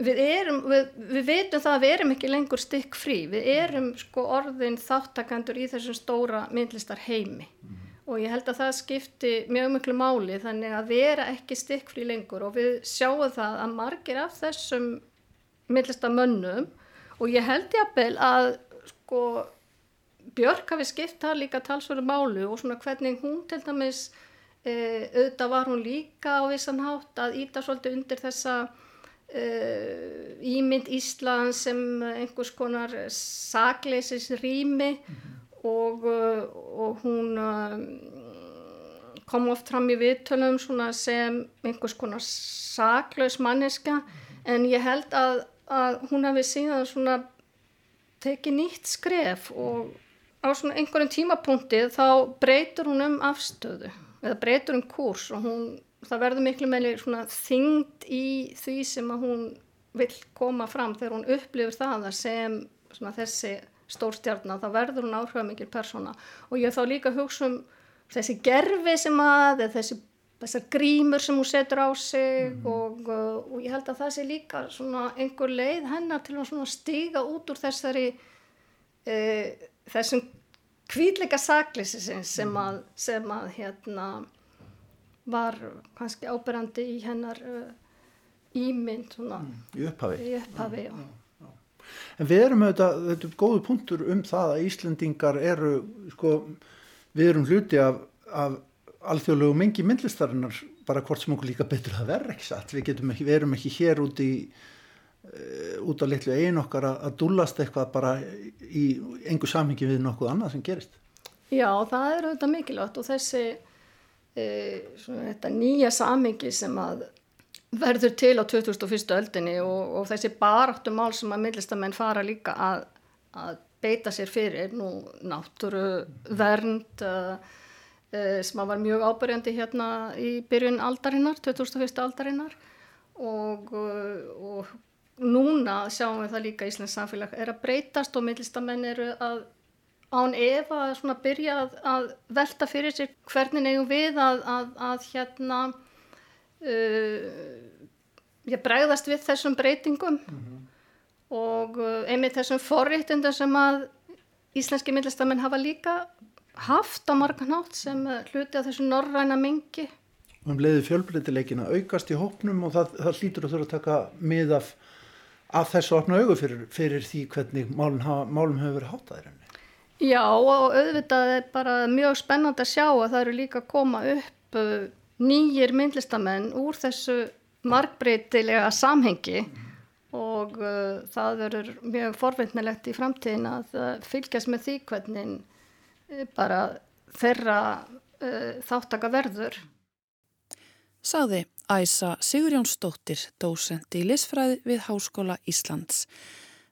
við 0.05 0.19
erum, 0.19 0.61
við, 0.69 0.91
við 1.15 1.29
veitum 1.31 1.63
það 1.63 1.77
að 1.77 1.83
við 1.85 1.95
erum 1.95 2.13
ekki 2.17 2.29
lengur 2.31 2.61
stykk 2.61 2.99
frí, 2.99 3.17
við 3.31 3.49
erum 3.55 3.93
sko 3.99 4.27
orðin 4.37 4.77
þáttakandur 4.79 5.59
í 5.59 5.69
þessum 5.71 5.97
stóra 5.97 6.45
millistar 6.53 7.01
heimi 7.07 7.47
mm 7.47 7.84
og 8.05 8.21
ég 8.21 8.29
held 8.29 8.49
að 8.49 8.59
það 8.59 8.75
skipti 8.77 9.33
mjög 9.49 9.71
mjög 9.73 9.87
máli 9.97 10.37
þannig 10.41 10.75
að 10.77 10.91
vera 10.93 11.25
ekki 11.33 11.57
stikkfrí 11.57 12.05
lengur. 12.05 12.45
Og 12.45 12.53
við 12.57 12.71
sjáum 12.85 13.25
það 13.33 13.59
að 13.63 13.75
margir 13.79 14.21
af 14.21 14.37
þessum 14.37 14.87
millista 15.73 16.11
mönnum 16.13 16.69
og 17.17 17.33
ég 17.33 17.45
held 17.45 17.73
jápil 17.73 18.13
að 18.21 18.55
sko 18.91 19.21
Björk 20.35 20.71
hafi 20.73 20.85
skipt 20.89 21.19
það 21.21 21.37
líka 21.39 21.61
talsverðu 21.63 22.03
málu 22.05 22.47
og 22.49 22.57
svona 22.59 22.79
hvernig 22.81 23.19
hún 23.21 23.43
til 23.49 23.59
dæmis 23.63 24.09
e, 24.65 24.73
auðvitað 25.13 25.51
var 25.53 25.69
hún 25.69 25.83
líka 25.85 26.39
á 26.41 26.43
vissan 26.49 26.81
hátt 26.81 27.21
að 27.21 27.37
íta 27.43 27.61
svolítið 27.63 27.95
undir 27.99 28.21
þessa 28.23 28.55
e, 29.29 29.45
ímynd 30.57 30.89
Ísland 30.97 31.55
sem 31.55 31.79
einhvers 32.09 32.51
konar 32.57 32.93
sakleysis 33.13 34.29
rými. 34.41 34.97
Mm 34.97 35.15
-hmm 35.15 35.44
og, 35.65 36.05
uh, 36.05 36.43
og 36.85 37.01
hún 37.03 37.39
uh, 37.41 37.79
kom 39.25 39.49
oft 39.49 39.69
fram 39.73 39.89
í 39.89 39.97
viðtölum 39.99 40.59
sem 40.93 41.41
einhvers 41.65 41.97
konar 41.97 42.21
saklaus 42.23 43.39
manneska 43.41 44.01
en 44.45 44.67
ég 44.69 44.83
held 44.85 45.13
að, 45.17 45.45
að 45.65 45.99
hún 46.11 46.27
hafi 46.29 46.45
síðan 46.45 47.25
tekið 48.21 48.57
nýtt 48.59 48.89
skref 48.89 49.51
og 49.51 49.93
á 50.45 50.53
einhverjum 50.53 51.09
tímapunkti 51.09 51.87
þá 51.93 52.37
breytur 52.41 52.91
hún 52.91 53.01
um 53.05 53.17
afstöðu 53.25 53.89
eða 54.21 54.37
breytur 54.41 54.77
um 54.77 54.85
kurs 54.89 55.29
og 55.33 55.45
hún, 55.45 55.63
það 56.05 56.23
verður 56.25 56.45
miklu 56.45 56.69
meðli 56.69 56.95
þyngd 57.33 58.09
í 58.09 58.25
því 58.61 58.77
sem 58.85 59.09
hún 59.09 59.45
vil 59.95 60.11
koma 60.37 60.67
fram 60.69 60.93
þegar 60.97 61.15
hún 61.17 61.29
upplifir 61.37 61.77
það 61.77 62.09
sem 62.13 62.59
svona 62.93 63.15
þessi 63.15 63.55
stórstjarnar, 63.91 64.59
þá 64.61 64.69
verður 64.73 65.07
hún 65.07 65.17
áhrifamikil 65.19 65.69
persóna 65.71 66.13
og 66.49 66.57
ég 66.57 66.73
þá 66.73 66.83
líka 66.89 67.13
hugsa 67.13 67.49
um 67.49 67.57
þessi 68.11 68.37
gerfi 68.45 68.95
sem 69.01 69.19
að 69.21 69.65
þessi, 69.75 69.97
þessar 70.41 70.65
grímur 70.73 71.23
sem 71.23 71.37
hún 71.37 71.49
setur 71.49 71.81
á 71.85 71.89
sig 71.93 72.51
mm 72.51 72.61
-hmm. 72.61 72.71
og, 72.71 73.09
uh, 73.09 73.53
og 73.53 73.61
ég 73.61 73.71
held 73.71 73.89
að 73.89 73.99
það 74.01 74.13
sé 74.15 74.23
líka 74.23 74.69
svona 74.69 75.11
einhver 75.17 75.49
leið 75.49 75.89
hennar 75.89 76.23
til 76.23 76.37
að 76.37 76.65
stíga 76.65 77.21
út 77.23 77.49
úr 77.49 77.57
þessari 77.57 78.07
e, 79.05 79.17
þessum 79.85 80.21
kvíðleika 80.87 81.37
saklisins 81.37 82.27
sem 82.27 82.49
mhm. 82.49 82.57
að, 82.57 82.83
sem 82.95 83.31
að 83.31 83.47
hérna 83.57 84.25
var 85.25 85.55
kannski 85.97 86.25
áberandi 86.25 86.81
í 86.81 86.99
hennar 87.01 87.37
uh, 87.41 87.71
ímynd 88.53 89.13
svona, 89.13 89.39
mm, 89.39 89.53
í 89.77 89.87
upphafi, 89.89 90.17
í 90.21 90.35
upphafi 90.37 90.83
já. 90.83 90.91
Já 90.91 91.24
en 92.19 92.29
við 92.29 92.45
erum 92.45 92.63
auðvitað, 92.65 93.01
þetta 93.09 93.27
er 93.29 93.35
góðu 93.41 93.63
punktur 93.65 94.05
um 94.13 94.21
það 94.25 94.53
að 94.53 94.67
Íslendingar 94.69 95.41
eru 95.41 95.73
sko, 96.13 96.35
við 97.15 97.31
erum 97.31 97.49
hluti 97.49 97.81
af, 97.81 97.99
af 98.31 98.57
alþjóðlegu 99.13 99.57
mengi 99.57 99.85
myndlistarinnar 99.85 100.61
bara 100.85 101.03
hvort 101.05 101.23
sem 101.23 101.33
okkur 101.35 101.49
líka 101.49 101.67
betur 101.69 101.97
að 101.99 102.11
vera 102.13 102.33
ekki 102.33 102.47
satt, 102.49 102.73
við, 102.73 102.83
ekki, 102.93 103.25
við 103.25 103.35
erum 103.39 103.55
ekki 103.57 103.73
hér 103.79 104.01
út 104.03 104.21
í 104.23 104.31
uh, 104.45 105.77
út 105.85 106.03
á 106.03 106.05
litlu 106.09 106.35
eigin 106.35 106.61
okkar 106.61 106.89
að 106.93 107.17
dúllast 107.21 107.61
eitthvað 107.61 107.91
bara 107.93 108.15
í 108.65 108.85
engu 109.31 109.49
samhengi 109.49 109.89
við 109.89 110.03
nokkuð 110.05 110.31
annað 110.33 110.55
sem 110.55 110.65
gerist. 110.65 111.01
Já, 111.53 111.69
það 111.89 112.11
er 112.11 112.27
auðvitað 112.29 112.53
mikilvægt 112.55 112.99
og 112.99 113.05
þessi 113.05 113.43
e, 114.33 114.45
svona, 114.97 115.27
þetta 115.29 115.51
nýja 115.53 115.91
samhengi 115.93 116.51
sem 116.53 116.79
að 116.81 117.05
verður 117.81 118.15
til 118.19 118.35
á 118.39 118.43
2001. 118.43 119.13
öldinni 119.17 119.55
og, 119.63 119.99
og 119.99 120.09
þessi 120.09 120.31
baráttu 120.39 120.93
mál 120.93 121.13
sem 121.15 121.31
að 121.33 121.45
millistamenn 121.47 121.95
fara 121.95 122.23
líka 122.25 122.55
að, 122.55 122.85
að 123.35 123.61
beita 123.85 124.13
sér 124.13 124.31
fyrir 124.31 124.73
nú 124.75 124.89
náttúru 125.25 126.05
vernd 126.37 127.05
uh, 127.05 127.35
uh, 127.37 128.39
sem 128.45 128.61
að 128.61 128.71
var 128.71 128.81
mjög 128.81 129.05
ábyrjandi 129.09 129.55
hérna 129.57 129.87
í 130.17 130.39
byrjun 130.49 130.81
aldarinnar, 130.83 131.41
2001. 131.45 132.01
aldarinnar 132.01 132.55
og, 133.15 133.71
uh, 133.71 134.55
og 134.55 134.73
núna 135.21 135.85
sjáum 135.93 136.23
við 136.23 136.33
það 136.33 136.45
líka 136.49 136.69
Íslands 136.69 136.95
samfélag 136.97 137.35
er 137.37 137.53
að 137.53 137.61
breytast 137.63 138.17
og 138.17 138.25
millistamenn 138.27 138.87
eru 138.87 139.13
að 139.23 139.43
án 140.15 140.35
efa 140.37 140.81
að 140.93 141.21
byrja 141.23 141.55
að, 141.61 141.77
að 141.83 142.05
velta 142.37 142.67
fyrir 142.69 142.95
sér 142.95 143.11
hvernig 143.31 143.67
eigum 143.67 143.87
við 143.89 144.19
að, 144.21 144.43
að 144.75 145.07
hérna 145.11 145.59
uh, 146.65 148.57
bregðast 148.63 149.09
við 149.09 149.25
þessum 149.25 149.55
breytingum 149.57 150.19
mm 150.19 150.39
-hmm. 150.39 150.63
og 151.29 151.77
uh, 151.77 152.03
einmitt 152.09 152.37
þessum 152.37 152.59
forréttunda 152.59 153.31
sem 153.33 153.55
að 153.55 153.87
íslenski 154.55 154.91
millistamenn 154.91 155.43
hafa 155.43 155.57
líka 155.57 156.07
haft 156.55 157.09
á 157.11 157.13
margan 157.13 157.51
hátt 157.51 157.75
sem 157.75 158.07
hluti 158.31 158.57
af 158.57 158.65
þessu 158.65 158.83
norræna 158.87 159.35
mingi 159.35 159.89
um 160.45 160.59
leiði 160.61 160.83
fjölbreytileikin 160.85 161.63
að 161.63 161.79
aukast 161.79 162.11
í 162.13 162.17
hópnum 162.19 162.65
og 162.67 162.75
það, 162.75 162.91
það 162.99 163.19
hlýtur 163.19 163.47
að 163.47 163.55
þurfa 163.55 163.65
að 163.65 163.71
taka 163.73 163.95
mið 164.33 164.53
af, 164.59 164.67
af 165.61 165.71
þessu 165.73 165.97
opna 165.97 166.19
augu 166.21 166.35
fyrir, 166.37 166.67
fyrir 166.73 167.05
því 167.05 167.23
hvernig 167.33 167.71
málum, 167.73 168.03
málum 168.29 168.61
hefur 168.61 168.77
verið 168.79 168.93
hátaðir 168.93 169.31
enni. 169.31 169.41
Já 170.03 170.21
og 170.27 170.75
auðvitað 170.75 171.33
er 171.37 171.49
bara 171.55 171.75
mjög 171.89 172.19
spennand 172.19 172.61
að 172.61 172.71
sjá 172.73 172.85
að 172.91 173.07
það 173.07 173.19
eru 173.21 173.35
líka 173.39 173.61
að 173.61 173.69
koma 173.71 174.03
upp 174.11 174.59
uh, 174.59 174.85
nýjir 175.23 175.73
myndlistamenn 175.75 176.51
úr 176.59 176.77
þessu 176.77 177.25
markbreytilega 177.65 178.69
samhengi 178.73 179.43
og 180.15 180.55
uh, 180.61 181.03
það 181.11 181.39
verður 181.41 181.69
mjög 181.83 182.17
forvindnilegt 182.19 182.89
í 182.89 182.95
framtíðin 182.95 183.47
að 183.49 183.75
uh, 183.75 183.87
fylgjast 184.05 184.51
með 184.51 184.65
því 184.67 184.75
hvernig 184.91 185.31
uh, 185.35 186.25
bara 186.37 186.59
þeirra 187.15 187.59
uh, 187.81 188.51
þáttaka 188.65 189.11
verður. 189.11 189.59
Saði 191.05 191.43
Æsa 191.69 192.15
Sigurjónsdóttir, 192.21 193.27
dósent 193.41 193.97
í 193.97 194.03
Lisfræði 194.05 194.59
við 194.65 194.85
Háskóla 194.87 195.37
Íslands. 195.49 196.05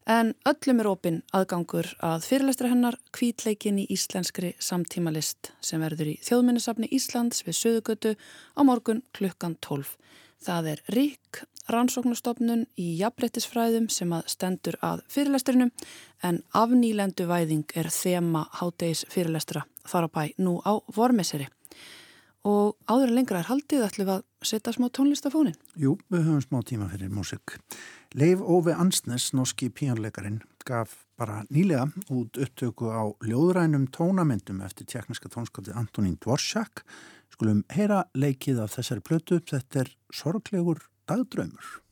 En 0.04 0.34
öllum 0.44 0.82
er 0.82 0.88
opinn 0.90 1.22
aðgangur 1.32 1.88
að 2.04 2.26
fyrirlestra 2.28 2.68
hennar 2.68 2.98
kvítleikin 3.16 3.78
í 3.80 3.86
íslenskri 3.96 4.52
samtímalist 4.60 5.54
sem 5.64 5.80
verður 5.80 6.10
í 6.12 6.16
þjóðminnesafni 6.26 6.90
Íslands 6.92 7.46
við 7.48 7.56
Suðugötu 7.62 8.12
á 8.20 8.62
morgun 8.68 9.00
klukkan 9.16 9.56
12. 9.64 9.96
Það 10.44 10.68
er 10.74 10.84
rík 10.92 11.44
rannsóknustofnun 11.72 12.66
í 12.76 12.90
jafnbrettisfræðum 13.00 13.88
sem 13.88 14.12
að 14.12 14.28
stendur 14.34 14.76
að 14.84 15.06
fyrirlestrinum 15.14 15.72
en 16.28 16.42
afnýlendu 16.52 17.30
væðing 17.30 17.72
er 17.80 17.88
þema 17.88 18.50
hádegis 18.60 19.06
fyrirlestra 19.08 19.64
þar 19.88 20.10
á 20.12 20.16
bæ 20.20 20.24
nú 20.44 20.60
á 20.68 20.84
vormesseri. 20.92 21.48
Og 22.44 22.76
áður 22.92 23.08
en 23.08 23.18
lengra 23.22 23.40
er 23.40 23.48
haldið 23.48 23.86
ætlum 23.88 24.10
við 24.10 24.16
að 24.18 24.26
setja 24.48 24.74
smá 24.76 24.90
tónlistafónin. 24.94 25.56
Jú, 25.80 25.98
við 26.12 26.28
höfum 26.28 26.44
smá 26.44 26.62
tíma 26.68 26.90
fyrir 26.92 27.12
músik. 27.14 27.58
Leif 28.14 28.42
Óve 28.42 28.76
Ansnes, 28.78 29.32
norski 29.34 29.70
píanleikarin, 29.74 30.42
gaf 30.68 31.04
bara 31.20 31.44
nýlega 31.50 31.88
út 32.14 32.38
upptöku 32.40 32.90
á 32.90 33.04
ljóðrænum 33.26 33.88
tónamyndum 33.94 34.64
eftir 34.66 34.88
tjekniska 34.90 35.30
tónskapti 35.34 35.76
Antonín 35.76 36.18
Dvorsjak. 36.22 36.86
Skulum 37.34 37.64
heyra 37.74 38.04
leikið 38.14 38.64
af 38.64 38.76
þessari 38.78 39.06
plötu. 39.06 39.40
Þetta 39.42 39.86
er 39.86 39.96
sorglegur 40.14 40.86
dagdraumur. 41.10 41.83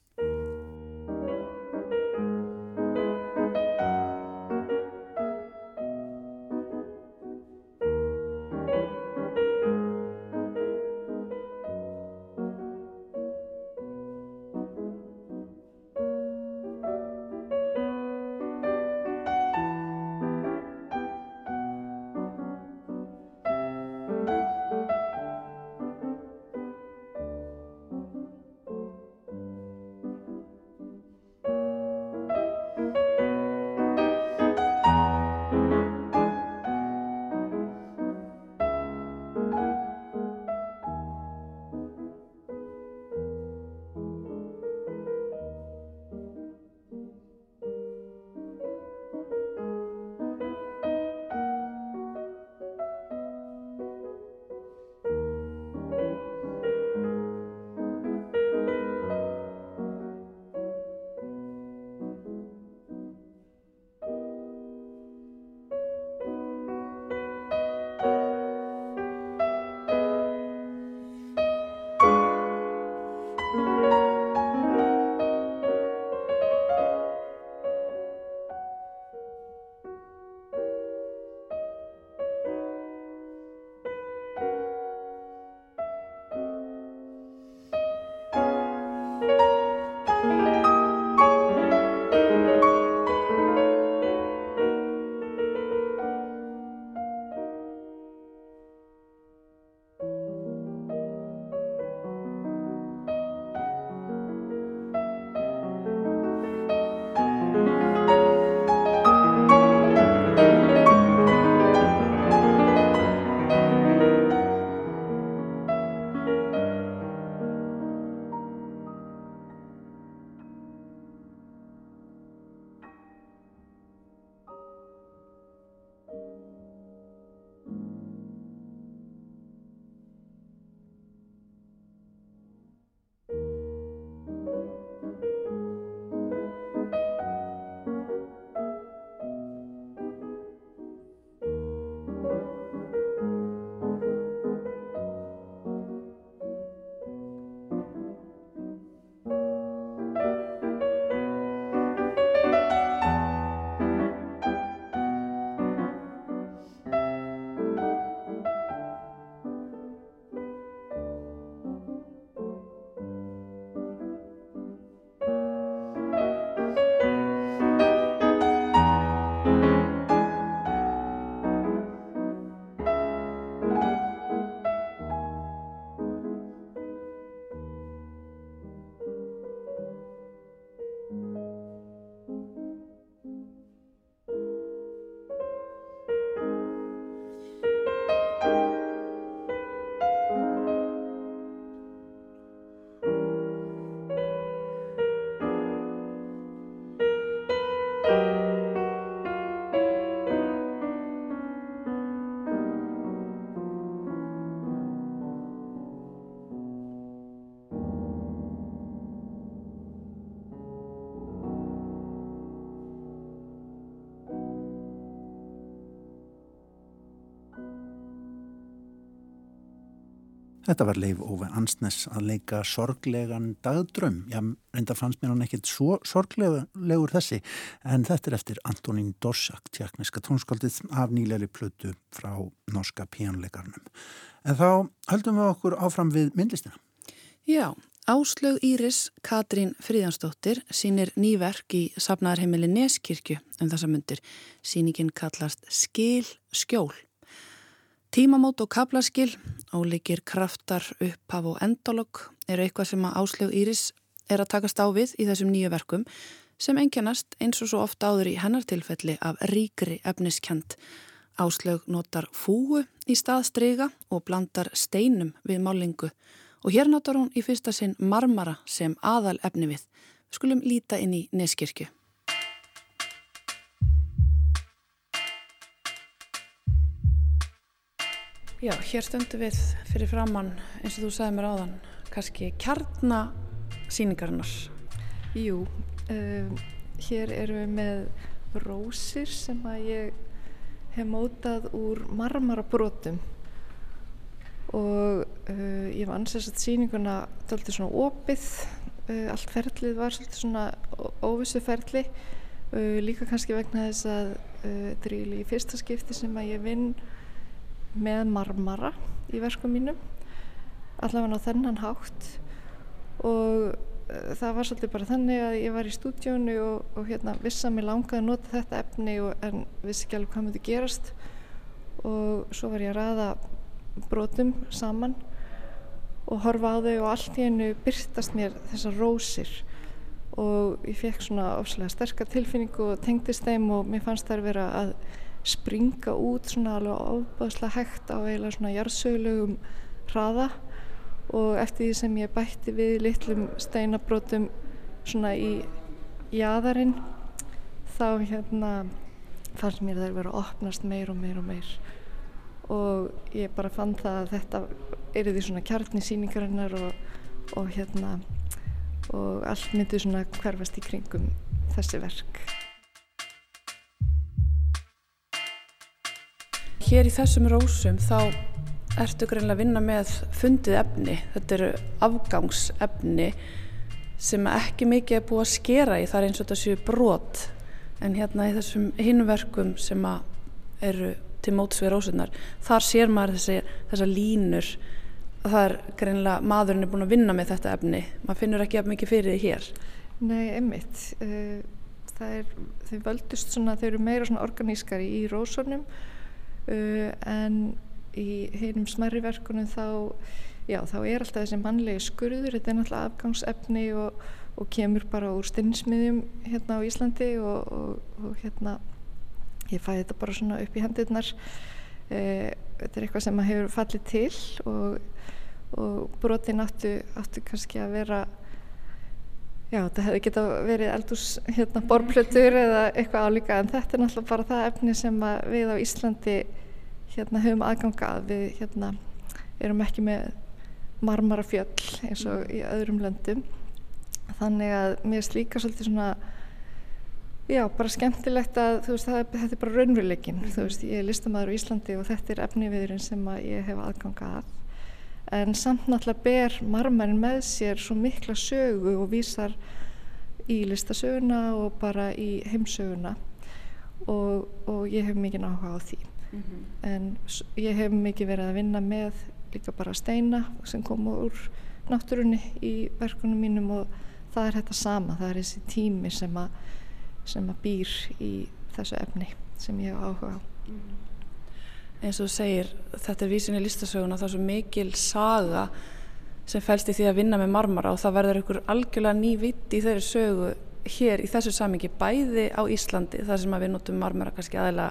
Þetta 220.72 220.86
var 220.88 220.98
Leif 221.04 221.18
Óve 221.20 221.50
Ansnes 221.60 222.06
að 222.16 222.30
leika 222.30 222.62
sorglegan 222.64 223.50
dagdröm. 223.60 224.22
Já, 224.32 224.40
reynda 224.72 224.96
fannst 224.96 225.20
mér 225.20 225.34
hann 225.34 225.44
ekkert 225.44 225.68
svo 225.68 225.98
sorglegur 226.08 227.12
þessi, 227.12 227.42
en 227.84 228.06
þetta 228.08 228.32
er 228.32 228.36
eftir 228.38 228.62
Antonín 228.70 229.10
Dorsak, 229.20 229.68
tjekkniska 229.76 230.24
tónskaldið 230.24 230.78
af 230.96 231.12
nýleiri 231.12 231.52
plötu 231.52 231.92
frá 232.16 232.32
norska 232.72 233.04
píanleikarnum. 233.12 233.84
En 234.48 234.56
þá 234.56 234.88
höldum 235.12 235.42
við 235.42 235.52
okkur 235.58 235.76
áfram 235.76 236.16
við 236.16 236.32
myndlistina. 236.40 236.80
Já, 237.44 237.74
Áslög 238.08 238.64
Íris 238.64 239.10
Katrín 239.28 239.76
Fríðansdóttir 239.84 240.64
sínir 240.72 241.12
nýverk 241.20 241.76
í 241.76 241.86
safnaðarheimili 242.00 242.72
Neskirkju 242.72 243.44
um 243.60 243.68
þessa 243.68 243.92
myndir. 243.92 244.24
Sýningin 244.64 245.12
kallast 245.12 245.68
Skil 245.68 246.32
skjól. 246.56 246.96
Tímamót 248.12 248.60
og 248.60 248.68
kaplaskil, 248.68 249.38
óleikir 249.72 250.20
kraftar, 250.28 250.84
upphaf 251.00 251.46
og 251.48 251.62
endalog 251.64 252.20
eru 252.52 252.66
eitthvað 252.66 252.90
sem 252.90 253.06
að 253.08 253.14
Áslög 253.22 253.54
Íris 253.56 253.84
er 254.28 254.44
að 254.44 254.50
takast 254.52 254.82
á 254.84 254.92
við 254.92 255.14
í 255.16 255.28
þessum 255.30 255.48
nýju 255.54 255.70
verkum 255.72 256.04
sem 256.60 256.82
enginnast 256.82 257.38
eins 257.40 257.64
og 257.64 257.72
svo 257.72 257.86
ofta 257.86 258.10
áður 258.12 258.34
í 258.34 258.36
hennartilfelli 258.42 259.16
af 259.24 259.40
ríkri 259.54 260.02
efniskjent. 260.04 260.76
Áslög 261.40 261.88
notar 261.88 262.28
fúu 262.36 262.84
í 263.08 263.16
staðstryga 263.16 263.88
og 264.12 264.26
blandar 264.28 264.74
steinum 264.76 265.32
við 265.48 265.64
málingu 265.64 266.12
og 266.12 266.76
hér 266.76 266.92
notar 266.92 267.16
hún 267.16 267.32
í 267.32 267.46
fyrsta 267.48 267.72
sinn 267.72 267.96
marmara 267.96 268.58
sem 268.68 269.00
aðal 269.00 269.40
efni. 269.40 269.72
Við 269.72 269.88
skulum 270.36 270.68
líta 270.68 271.00
inn 271.00 271.16
í 271.16 271.30
Neskirkju. 271.32 271.88
Já, 278.62 278.76
hér 278.78 279.02
stöndum 279.02 279.42
við 279.42 279.56
fyrir 279.90 280.06
framann 280.06 280.52
eins 280.84 281.00
og 281.00 281.08
þú 281.08 281.16
sagði 281.16 281.34
mér 281.34 281.46
áðan, 281.50 281.70
kannski 282.14 282.52
kjarnasýningarnar. 282.62 284.50
Jú, 285.34 285.64
um, 286.14 286.52
hér 287.02 287.32
erum 287.34 287.58
við 287.58 287.72
með 287.80 288.60
rósir 288.62 289.32
sem 289.34 289.64
að 289.66 289.88
ég 289.88 290.20
hef 290.94 291.10
mótað 291.10 291.66
úr 291.74 292.04
marmarabrótum 292.14 293.18
og 294.78 295.24
uh, 295.26 295.88
ég 295.90 296.06
var 296.06 296.20
ansess 296.20 296.52
að 296.52 296.60
sýninguna 296.62 297.16
doldið 297.50 297.80
svona 297.80 298.04
opið, 298.04 298.46
uh, 299.08 299.32
allt 299.34 299.56
ferlið 299.56 299.96
var 300.04 300.20
svona 300.20 300.68
óvissu 301.26 301.64
ferli, 301.66 302.06
uh, 302.76 303.02
líka 303.02 303.26
kannski 303.26 303.58
vegna 303.58 303.88
þess 303.88 304.06
að 304.06 304.32
þetta 304.62 305.10
er 305.10 305.34
í 305.40 305.42
fyrsta 305.50 305.82
skipti 305.82 306.14
sem 306.14 306.38
að 306.38 306.52
ég 306.52 306.62
vinn 306.62 306.92
með 307.96 308.26
marmara 308.32 308.94
í 309.32 309.40
verkum 309.42 309.74
mínum 309.74 310.00
allavega 311.02 311.40
á 311.40 311.46
þennan 311.46 311.80
hátt. 311.82 312.28
Og 313.26 313.72
uh, 313.72 314.34
það 314.38 314.56
var 314.58 314.70
svolítið 314.70 314.94
bara 314.94 315.10
þannig 315.10 315.44
að 315.46 315.58
ég 315.62 315.76
var 315.76 315.90
í 315.90 315.96
stúdjónu 315.96 316.58
og, 316.64 316.98
og 316.98 317.10
hérna 317.10 317.36
viss 317.42 317.66
að 317.66 317.78
mér 317.78 317.90
langaði 317.90 318.22
að 318.22 318.28
nota 318.30 318.54
þetta 318.54 318.84
efni 318.84 319.18
og, 319.24 319.34
en 319.46 319.66
vissi 319.86 320.06
ekki 320.06 320.20
alveg 320.20 320.36
hvað 320.36 320.48
myndi 320.48 320.64
gerast. 320.68 321.12
Og 322.08 322.54
svo 322.56 322.72
var 322.72 322.86
ég 322.86 322.94
að 322.94 323.02
ræða 323.02 323.28
brotum 324.10 324.54
saman 324.72 325.18
og 326.32 326.46
horfa 326.46 326.78
á 326.78 326.84
þau 326.86 326.94
og 327.02 327.10
allt 327.12 327.38
í 327.38 327.48
einu 327.50 327.74
byrtast 327.86 328.38
mér 328.38 328.56
þessar 328.72 328.98
rósir. 329.02 329.52
Og 330.40 330.86
ég 330.88 330.96
fekk 330.96 331.26
svona 331.26 331.58
ofslega 331.60 331.92
sterkar 331.92 332.30
tilfinningu 332.32 332.94
og 332.94 333.02
tengdist 333.04 333.44
þeim 333.44 333.68
og 333.76 333.90
mér 333.90 334.06
fannst 334.06 334.30
þær 334.30 334.46
vera 334.46 334.70
að 334.80 334.94
springa 335.48 336.14
út 336.14 336.50
svona 336.52 336.78
alveg 336.78 337.26
ábæðslega 337.40 337.76
hægt 337.76 338.12
á 338.14 338.18
eiginlega 338.22 338.56
svona 338.56 338.74
jarðsögulegum 338.76 339.56
hraða. 340.12 340.50
Og 341.32 341.56
eftir 341.62 341.88
því 341.88 341.94
sem 342.02 342.18
ég 342.20 342.34
bætti 342.36 342.74
við 342.76 342.98
litlum 343.06 343.46
steinabrótum 343.62 344.50
svona 345.08 345.32
í 345.40 345.62
jæðarinn 346.36 346.98
þá 347.98 348.08
hérna 348.28 348.72
fannst 349.60 349.82
mér 349.84 350.00
þær 350.02 350.18
vera 350.18 350.34
að 350.34 350.42
opnast 350.44 350.86
meir 350.88 351.12
og 351.12 351.20
meir 351.20 351.40
og 351.40 351.48
meir. 351.48 351.72
Og 352.72 353.36
ég 353.36 353.52
bara 353.56 353.72
fann 353.72 353.96
það 354.00 354.20
að 354.22 354.34
þetta 354.36 354.62
er 355.16 355.32
því 355.32 355.46
svona 355.48 355.66
kjarni 355.68 356.04
síningarinnar 356.04 356.76
og, 356.80 356.92
og 357.60 357.72
hérna 357.76 358.20
og 359.12 359.46
allt 359.48 359.74
myndi 359.76 360.00
svona 360.00 360.26
hverfast 360.40 360.78
í 360.80 360.86
kringum 360.86 361.32
þessi 361.76 362.00
verk 362.04 362.44
hér 366.92 367.08
í 367.08 367.12
þessum 367.14 367.46
rósum 367.48 367.96
þá 368.04 368.34
ertu 369.00 369.28
greinlega 369.30 369.56
að 369.56 369.60
vinna 369.62 369.82
með 369.84 370.10
fundið 370.36 370.76
efni. 370.82 371.14
Þetta 371.32 371.56
eru 371.56 371.70
afgangsefni 372.04 373.28
sem 374.20 374.50
ekki 374.52 374.88
mikið 374.92 375.22
er 375.22 375.24
búið 375.30 375.44
að 375.46 375.52
skera 375.54 376.02
í. 376.02 376.10
Það 376.12 376.20
er 376.20 376.28
eins 376.28 376.42
og 376.42 376.44
þetta 376.44 376.60
séu 376.60 376.82
brot. 376.90 377.46
En 378.04 378.18
hérna 378.20 378.50
í 378.50 378.58
þessum 378.58 378.92
hinverkum 379.00 379.72
sem 379.80 380.04
eru 380.84 381.14
til 381.42 381.56
mótsvið 381.58 381.94
rósunar, 381.94 382.36
þar 382.62 382.86
sér 382.86 383.10
maður 383.10 383.38
þessi, 383.40 383.74
þessa 383.94 384.12
línur. 384.12 384.76
Það 385.48 385.64
er 385.64 385.80
greinlega, 385.98 386.48
maðurinn 386.52 386.86
er 386.86 386.92
búin 386.92 387.08
að 387.08 387.16
vinna 387.16 387.38
með 387.38 387.56
þetta 387.56 387.76
efni. 387.80 388.06
Maður 388.28 388.44
finnur 388.44 388.68
ekki 388.68 388.82
að 388.82 388.92
mikið 388.92 389.16
fyrir 389.16 389.38
því 389.38 389.42
hér. 389.48 389.74
Nei, 390.28 390.46
einmitt. 390.60 391.08
Eh, 391.24 391.62
það 392.18 392.40
er, 392.42 392.56
þau 392.90 392.98
völdust 393.08 393.56
svona, 393.56 393.80
þau 393.80 393.94
eru 393.94 394.08
meira 394.12 394.28
svona 394.28 394.44
organískari 394.44 395.08
í 395.22 395.28
rósunum 395.32 395.88
uh, 396.68 397.10
en 397.28 397.58
í 398.18 398.50
heinum 398.60 398.88
smerri 398.90 399.22
verkunum 399.24 399.70
þá, 399.72 400.12
já, 400.68 400.82
þá 400.90 400.98
er 401.00 401.24
alltaf 401.24 401.46
þessi 401.46 401.60
mannlegi 401.62 402.06
skurður, 402.10 402.58
þetta 402.58 402.72
er 402.72 402.78
náttúrulega 402.80 403.12
afgangsefni 403.12 403.86
og, 403.96 404.26
og 404.60 404.72
kemur 404.76 405.08
bara 405.12 405.32
úr 405.36 405.48
steinsmiðjum 405.48 406.24
hérna 406.50 406.82
á 406.82 406.86
Íslandi 406.86 407.32
og, 407.40 407.72
og, 407.72 408.18
og 408.22 408.36
hérna 408.44 408.78
ég 409.72 409.80
fæði 409.80 410.04
þetta 410.04 410.20
bara 410.20 410.36
svona 410.36 410.60
upp 410.60 410.76
í 410.76 410.84
hendurnar. 410.84 411.34
Uh, 412.12 412.52
þetta 412.82 412.92
er 412.92 413.08
eitthvað 413.08 413.26
sem 413.28 413.44
hefur 413.48 413.74
fallið 413.80 414.08
til 414.12 414.30
og 414.68 415.00
brotin 416.20 416.60
áttu, 416.60 416.98
áttu 417.16 417.44
kannski 417.48 417.80
að 417.80 417.94
vera 417.96 418.22
Já, 419.72 419.86
þetta 419.86 420.04
hefði 420.04 420.20
geta 420.26 420.42
verið 420.68 420.90
eldús 420.92 421.26
hérna, 421.48 421.82
borplötur 421.88 422.58
eða 422.60 422.82
eitthvað 422.90 423.28
álíka 423.30 423.60
en 423.62 423.70
þetta 423.72 423.96
er 423.96 424.02
náttúrulega 424.02 424.30
bara 424.34 424.48
það 424.50 424.66
efni 424.68 424.96
sem 425.00 425.22
við 425.48 425.72
á 425.72 425.76
Íslandi 425.80 426.36
hérna, 427.14 427.44
höfum 427.46 427.64
aðganga 427.64 428.10
að. 428.18 428.26
Við 428.34 428.44
hérna, 428.60 428.90
erum 429.64 429.86
ekki 429.86 430.04
með 430.04 430.28
marmarafjöll 431.00 431.88
eins 432.10 432.26
og 432.28 432.52
í 432.52 432.60
öðrum 432.68 433.00
löndum. 433.00 433.46
Þannig 434.42 434.76
að 434.76 434.98
mér 435.08 435.24
er 435.24 435.38
líka 435.40 435.64
svolítið 435.64 435.88
svona 435.88 436.10
já, 437.48 437.64
bara 437.78 437.92
skemmtilegt 437.96 438.60
að 438.60 438.82
veist, 438.90 439.08
það, 439.08 439.22
þetta 439.38 439.56
er 439.56 439.62
bara 439.64 439.78
raunveruleikin 439.78 440.42
mm 440.42 440.50
-hmm. 440.52 440.84
ég 440.88 441.00
er 441.00 441.08
listamæður 441.08 441.52
á 441.52 441.58
Íslandi 441.58 441.96
og 441.98 442.06
þetta 442.12 442.34
er 442.34 442.44
efniviðurinn 442.48 443.00
sem 443.00 443.28
ég 443.40 443.66
hef 443.66 443.80
aðganga 443.80 444.36
að 444.42 444.58
en 445.32 445.56
samt 445.56 445.88
náttúrulega 445.88 446.24
ber 446.24 446.56
marmarinn 446.68 447.20
með 447.22 447.40
sér 447.48 447.80
svo 447.80 447.96
mikla 447.96 448.36
sögu 448.36 448.98
og 449.00 449.12
vísar 449.14 449.54
í 450.52 450.64
listasöguna 450.68 451.54
og 451.56 451.78
bara 451.80 452.10
í 452.12 452.42
heimsöguna. 452.52 453.16
Og, 454.10 454.48
og 454.68 454.88
ég 454.90 455.06
hef 455.08 455.16
mikið 455.16 455.46
áhuga 455.46 455.78
á 455.78 455.80
því. 455.80 456.00
Mm 456.32 456.44
-hmm. 456.44 456.64
en 456.84 457.18
ég 457.58 457.76
hef 457.76 457.92
mikið 457.92 458.28
verið 458.28 458.50
að 458.50 458.54
vinna 458.54 458.80
með 458.80 459.14
líka 459.54 459.72
bara 459.72 459.94
steina 459.94 460.46
sem 460.64 460.84
koma 460.84 461.12
úr 461.12 461.52
náttúrunni 461.90 462.40
í 462.62 462.90
verkunum 463.00 463.40
mínum 463.40 463.72
og 463.72 463.88
það 464.34 464.48
er 464.48 464.54
þetta 464.54 464.74
sama, 464.74 465.18
það 465.20 465.30
er 465.30 465.36
þessi 465.36 465.60
tími 465.68 466.10
sem 466.10 466.38
að, 466.38 466.50
sem 467.26 467.50
að 467.50 467.56
býr 467.64 467.90
í 468.20 468.48
þessu 468.76 468.96
efni 468.96 469.28
sem 469.58 469.80
ég 469.80 469.94
hef 469.94 470.04
áhuga 470.04 470.28
á. 470.28 470.40
Mm 470.68 470.76
-hmm 470.76 471.11
eins 472.02 472.20
og 472.24 472.32
segir 472.32 472.72
þetta 472.96 473.26
er 473.26 473.32
vísin 473.32 473.58
í 473.58 473.62
listasöguna 473.64 474.18
það 474.18 474.28
er 474.28 474.34
svo 474.34 474.46
mikil 474.46 474.90
saga 474.98 475.68
sem 476.50 476.64
fælst 476.66 476.90
í 476.92 476.96
því 476.98 477.08
að 477.12 477.22
vinna 477.22 477.40
með 477.42 477.54
marmara 477.54 477.94
og 477.94 478.02
það 478.02 478.18
verður 478.18 478.42
ykkur 478.42 478.62
algjörlega 478.74 479.20
ný 479.20 479.36
vitt 479.42 479.78
í 479.78 479.84
þeirri 479.86 480.06
sögu 480.06 480.50
hér 480.98 481.22
í 481.22 481.30
þessu 481.30 481.54
samingi 481.54 481.92
bæði 482.02 482.50
á 482.58 482.62
Íslandi 482.66 483.22
þar 483.28 483.42
sem 483.44 483.56
við 483.62 483.74
notum 483.76 484.02
marmara 484.02 484.34
kannski 484.34 484.58
aðeila 484.58 484.90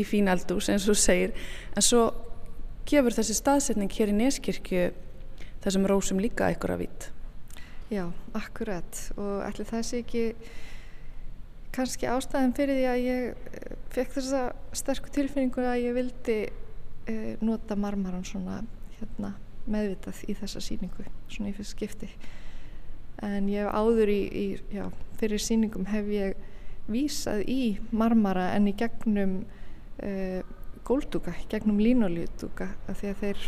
í 0.00 0.06
fín 0.06 0.30
eldús 0.32 0.70
eins 0.72 0.88
og 0.88 0.98
segir 0.98 1.36
en 1.76 1.84
svo 1.84 2.08
gefur 2.88 3.14
þessi 3.14 3.36
staðsetning 3.36 3.92
hér 3.92 4.14
í 4.14 4.16
Neskirkju 4.16 4.90
þessum 5.60 5.88
rósum 5.90 6.22
líka 6.22 6.48
að 6.48 6.78
vitt 6.80 7.10
Já, 7.90 8.04
akkurat. 8.38 8.98
Og 9.18 9.40
allir 9.42 9.66
þessi 9.66 10.04
ekki 10.04 10.24
kannski 11.74 12.08
ástæðin 12.10 12.54
fyrir 12.56 12.78
því 12.80 12.88
að 12.90 13.00
ég 13.04 13.24
eh, 13.30 13.78
fekk 13.94 14.16
þessa 14.18 14.42
sterku 14.76 15.12
tilfinningu 15.14 15.64
að 15.66 15.84
ég 15.84 15.96
vildi 15.96 16.38
uh, 16.50 17.32
nota 17.44 17.76
marmaran 17.78 18.26
svona 18.26 18.60
hérna, 18.98 19.34
meðvitað 19.70 20.24
í 20.28 20.36
þessa 20.38 20.62
síningu 20.64 21.06
svona 21.30 21.50
í 21.50 21.56
fyrst 21.56 21.76
skipti. 21.76 22.10
En 23.22 23.48
ég 23.52 23.66
hef 23.66 23.74
áður 23.76 24.12
í, 24.12 24.20
í 24.30 24.46
já, 24.72 24.86
fyrir 25.20 25.42
síningum 25.42 25.88
hef 25.90 26.08
ég 26.10 26.38
vísað 26.90 27.44
í 27.50 27.60
marmara 27.94 28.50
en 28.56 28.70
í 28.70 28.74
gegnum 28.78 29.42
uh, 30.02 30.40
skóldúka 30.90 31.30
gegnum 31.46 31.78
línolítúka 31.78 32.66
af 32.90 32.98
því 32.98 33.10
að 33.12 33.20
þeir 33.20 33.42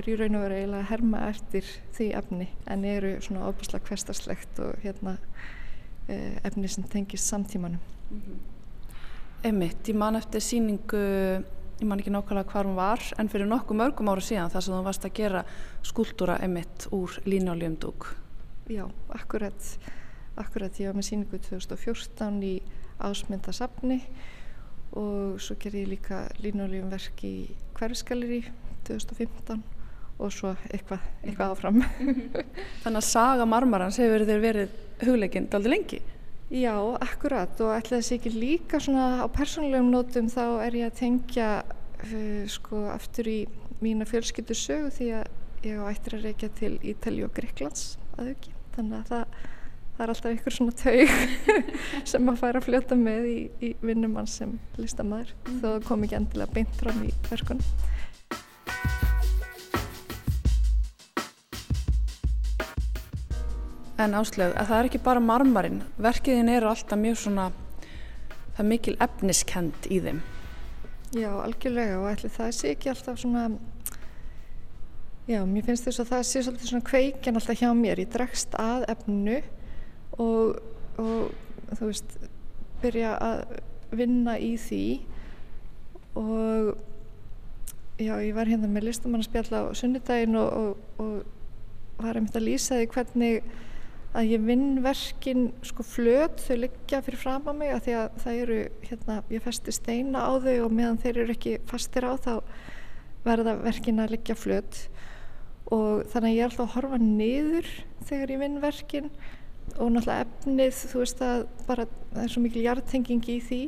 eru 0.00 0.10
í 0.10 0.16
raun 0.18 0.36
og 0.38 0.42
veru 0.42 0.56
eiginlega 0.56 0.80
að 0.80 0.88
herma 0.88 1.20
eftir 1.28 1.68
því 1.94 2.06
efni 2.18 2.48
en 2.66 2.86
eru 2.88 3.12
svona 3.22 3.44
óbúslega 3.46 3.86
hverstarslegt 3.86 4.58
og 4.64 4.82
hérna 4.82 5.12
eh, 5.14 5.44
efni 6.44 6.68
sem 6.68 6.84
tengist 6.84 7.28
samtímanum. 7.28 7.80
Mm 8.10 8.20
-hmm. 8.20 8.38
Emmitt, 9.42 9.88
ég 9.88 9.96
man 9.96 10.16
eftir 10.16 10.40
síningu, 10.40 10.98
ég 11.80 11.86
man 11.88 11.98
ekki 11.98 12.10
nákvæmlega 12.10 12.50
hvað 12.50 12.66
hún 12.66 12.74
var 12.76 13.00
en 13.18 13.28
fyrir 13.28 13.46
nokkuð 13.46 13.76
mörgum 13.76 14.10
ára 14.12 14.20
síðan 14.20 14.50
þar 14.50 14.62
sem 14.62 14.74
þú 14.74 14.82
varst 14.84 15.04
að 15.04 15.14
gera 15.16 15.44
skúltúra 15.82 16.36
Emmitt 16.44 16.88
úr 16.92 17.10
línuáljumdúk. 17.24 18.16
Já, 18.68 18.84
akkurat, 19.08 19.78
akkurat, 20.36 20.80
ég 20.80 20.86
var 20.86 20.94
með 20.94 21.08
síningu 21.08 21.38
2014 21.38 22.42
í 22.42 22.62
ásmyndasafni 23.00 24.02
og 24.92 25.40
svo 25.40 25.56
ger 25.56 25.78
ég 25.78 25.88
líka 25.88 26.28
línuáljum 26.42 26.90
verk 26.90 27.24
í 27.24 27.34
hverfskaleri 27.78 28.44
2015 28.84 29.62
og 30.20 30.32
svo 30.34 30.52
eitthvað, 30.68 31.00
eitthvað 31.24 31.54
áfram. 31.54 31.80
Þannig 32.82 33.00
að 33.00 33.08
saga 33.08 33.48
marmarans 33.48 33.96
hefur 34.02 34.26
þeir 34.28 34.44
verið 34.44 34.78
hugleikinn 35.04 35.48
daldi 35.52 35.72
lengi? 35.72 36.00
Já, 36.50 36.74
akkurat 36.98 37.60
og 37.62 37.76
ætlaði 37.76 38.02
þessi 38.02 38.16
ekki 38.16 38.30
líka 38.34 38.80
svona 38.82 39.22
á 39.22 39.26
persónulegum 39.30 39.92
nótum 39.92 40.30
þá 40.32 40.42
er 40.64 40.78
ég 40.80 40.88
að 40.90 40.96
tengja 40.98 41.50
uh, 41.62 42.42
sko 42.50 42.88
aftur 42.90 43.30
í 43.30 43.38
mína 43.80 44.06
fjölskyldu 44.08 44.56
sögu 44.58 44.90
því 44.96 45.12
að 45.20 45.68
ég 45.68 45.78
á 45.78 45.84
ættir 45.92 46.16
að 46.18 46.26
reykja 46.26 46.50
til 46.58 46.72
Ítali 46.82 47.22
og 47.22 47.32
Greiklands 47.36 47.94
að 48.16 48.32
auki 48.32 48.54
þannig 48.74 48.96
að 48.98 49.12
það, 49.12 49.38
það 49.94 50.04
er 50.04 50.12
alltaf 50.14 50.34
ykkur 50.36 50.56
svona 50.56 50.76
taug 50.80 51.14
sem 52.12 52.32
að 52.32 52.40
fara 52.42 52.60
að 52.60 52.66
fljóta 52.66 52.98
með 52.98 53.30
í, 53.30 53.38
í 53.62 53.72
vinnumann 53.84 54.30
sem 54.30 54.58
listamæður 54.80 55.34
mm. 55.36 55.62
þó 55.62 55.68
kom 55.86 56.06
ekki 56.06 56.18
endilega 56.18 56.56
beint 56.56 56.80
fram 56.80 57.02
í 57.06 57.12
verkunum. 57.28 57.74
En 64.00 64.16
áslög, 64.16 64.54
að 64.56 64.70
það 64.70 64.78
er 64.78 64.88
ekki 64.88 65.00
bara 65.04 65.20
marmarinn, 65.20 65.82
verkiðin 66.00 66.48
eru 66.48 66.70
alltaf 66.70 67.00
mjög 67.00 67.18
svona, 67.20 67.50
það 68.54 68.62
er 68.62 68.68
mikil 68.70 68.94
efniskend 69.04 69.88
í 69.92 69.98
þeim. 70.06 70.22
Já, 71.18 71.30
algjörlega 71.42 71.98
og 71.98 72.08
ætli 72.12 72.30
það 72.32 72.50
sé 72.56 72.72
ekki 72.72 72.92
alltaf 72.92 73.18
svona, 73.20 73.44
já, 75.28 75.40
mér 75.44 75.66
finnst 75.66 75.88
þess 75.88 76.04
að 76.04 76.12
það 76.14 76.26
sé 76.30 76.44
svolítið 76.46 76.72
svona 76.72 76.88
kveikin 76.88 77.40
alltaf 77.40 77.60
hjá 77.60 77.70
mér, 77.76 78.00
ég 78.00 78.12
dregst 78.14 78.56
að 78.62 78.86
efnu 78.94 79.40
og, 80.22 80.60
og 81.02 81.74
þú 81.74 81.90
veist, 81.90 82.14
byrja 82.80 83.16
að 83.20 83.42
vinna 84.00 84.36
í 84.40 84.54
því. 84.60 84.84
Og 86.20 86.70
já, 88.00 88.14
ég 88.16 88.36
var 88.36 88.48
hérna 88.48 88.70
með 88.70 88.88
listamannaspjall 88.88 89.50
á 89.50 89.62
sunnudaginn 89.76 90.38
og, 90.40 90.48
og, 90.50 91.02
og 91.02 92.04
var 92.04 92.16
einmitt 92.16 92.38
að 92.38 92.48
lýsa 92.48 92.78
því 92.80 92.88
hvernig 92.94 93.50
að 94.10 94.32
ég 94.32 94.42
vinn 94.42 94.80
verkin 94.82 95.50
sko 95.62 95.84
flöt, 95.86 96.40
þau 96.42 96.56
liggja 96.64 96.98
fyrir 97.06 97.20
fram 97.20 97.46
á 97.46 97.52
mig 97.54 97.70
að 97.70 97.84
því 97.84 97.96
að 98.00 98.16
það 98.24 98.38
eru, 98.44 98.58
hérna, 98.88 99.18
ég 99.30 99.44
festi 99.44 99.74
steina 99.74 100.24
á 100.26 100.32
þau 100.42 100.56
og 100.64 100.74
meðan 100.74 100.98
þeir 101.02 101.20
eru 101.24 101.36
ekki 101.36 101.52
fastir 101.70 102.06
á 102.06 102.12
þá 102.18 102.32
verða 103.26 103.54
verkin 103.60 104.02
að 104.02 104.16
liggja 104.16 104.36
flöt. 104.38 104.80
Og 105.70 106.02
þannig 106.10 106.32
að 106.32 106.34
ég 106.34 106.42
er 106.42 106.48
alltaf 106.48 106.66
að 106.66 106.74
horfa 106.74 106.98
niður 107.04 107.70
þegar 108.08 108.34
ég 108.34 108.42
vinn 108.42 108.58
verkin 108.64 109.10
og 109.76 109.92
náttúrulega 109.94 110.26
efnið, 110.26 110.82
þú 110.90 111.02
veist 111.04 111.22
að 111.22 111.42
bara 111.68 111.86
það 112.10 112.22
er 112.24 112.32
svo 112.32 112.42
mikil 112.42 112.64
hjartenging 112.64 113.28
í 113.30 113.38
því. 113.46 113.60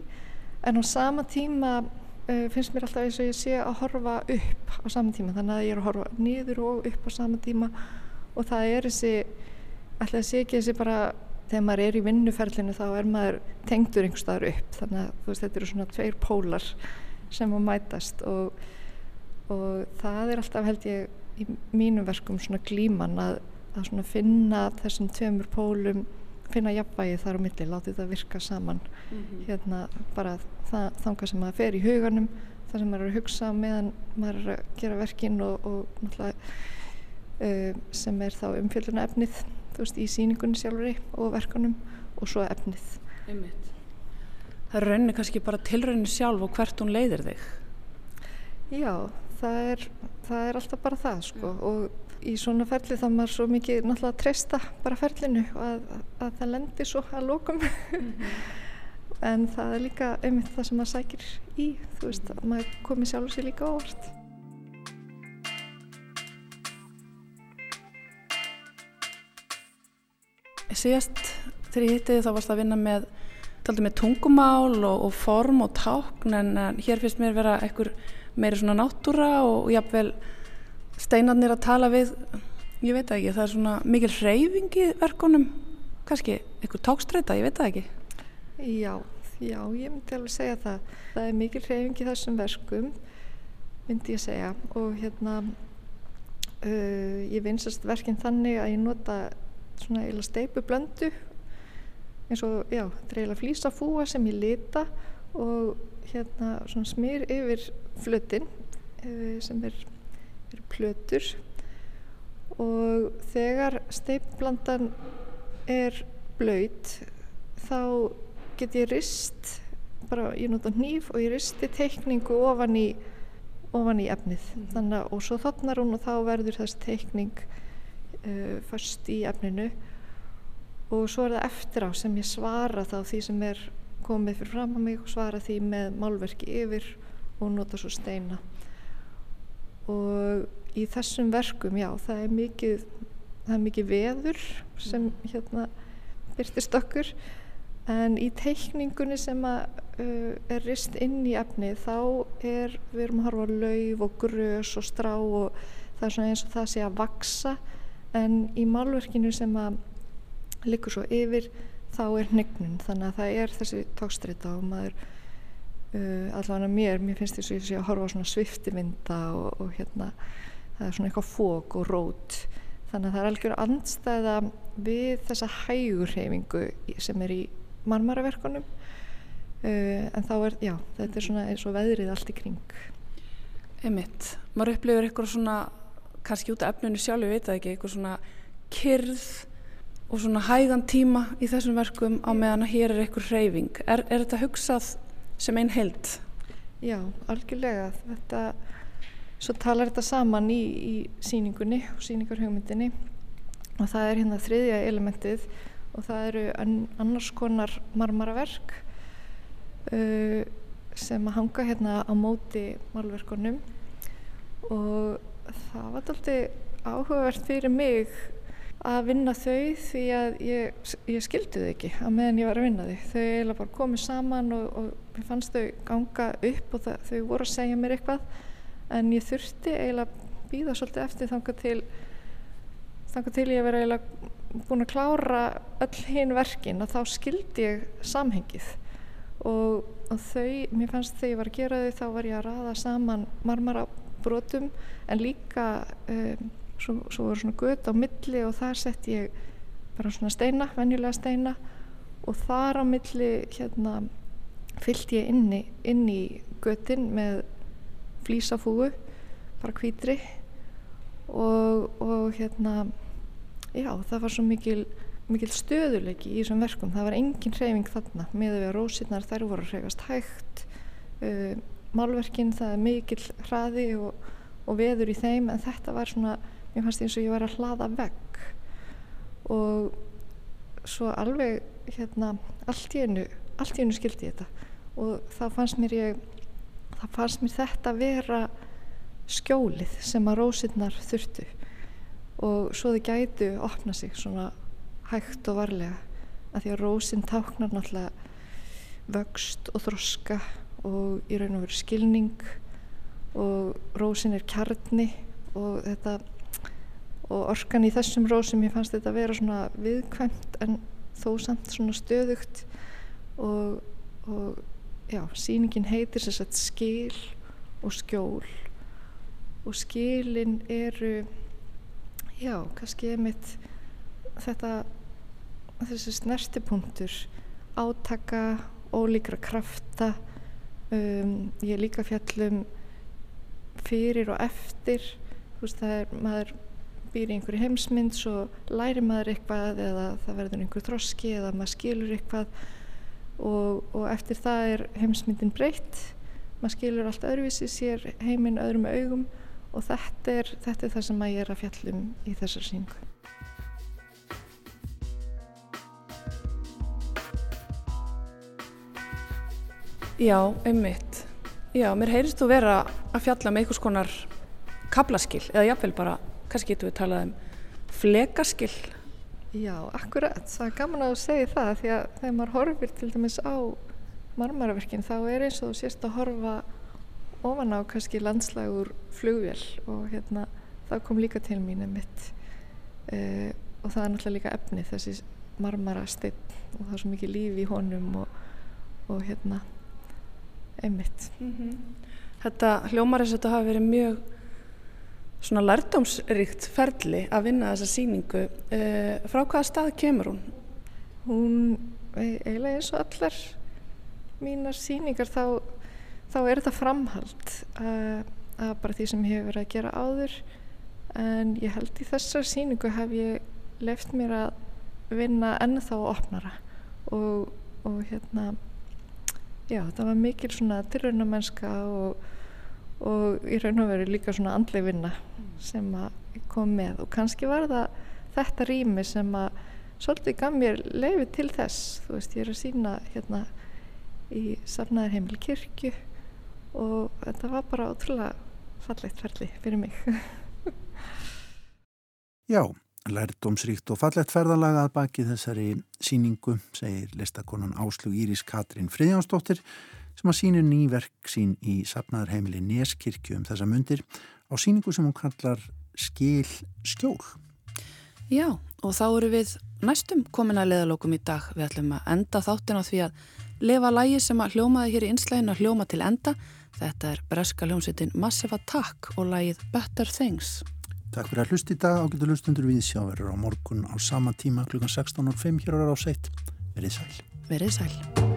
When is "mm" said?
29.09-29.21, 57.59-57.68, 124.57-124.66, 391.39-391.53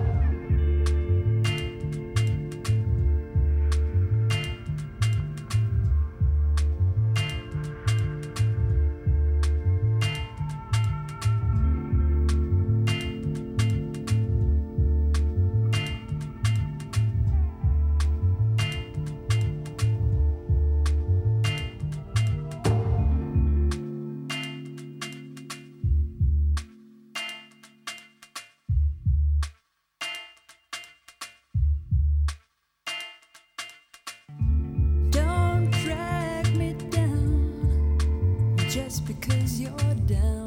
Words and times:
cause 39.28 39.59
you're 39.59 39.95
down. 40.05 40.44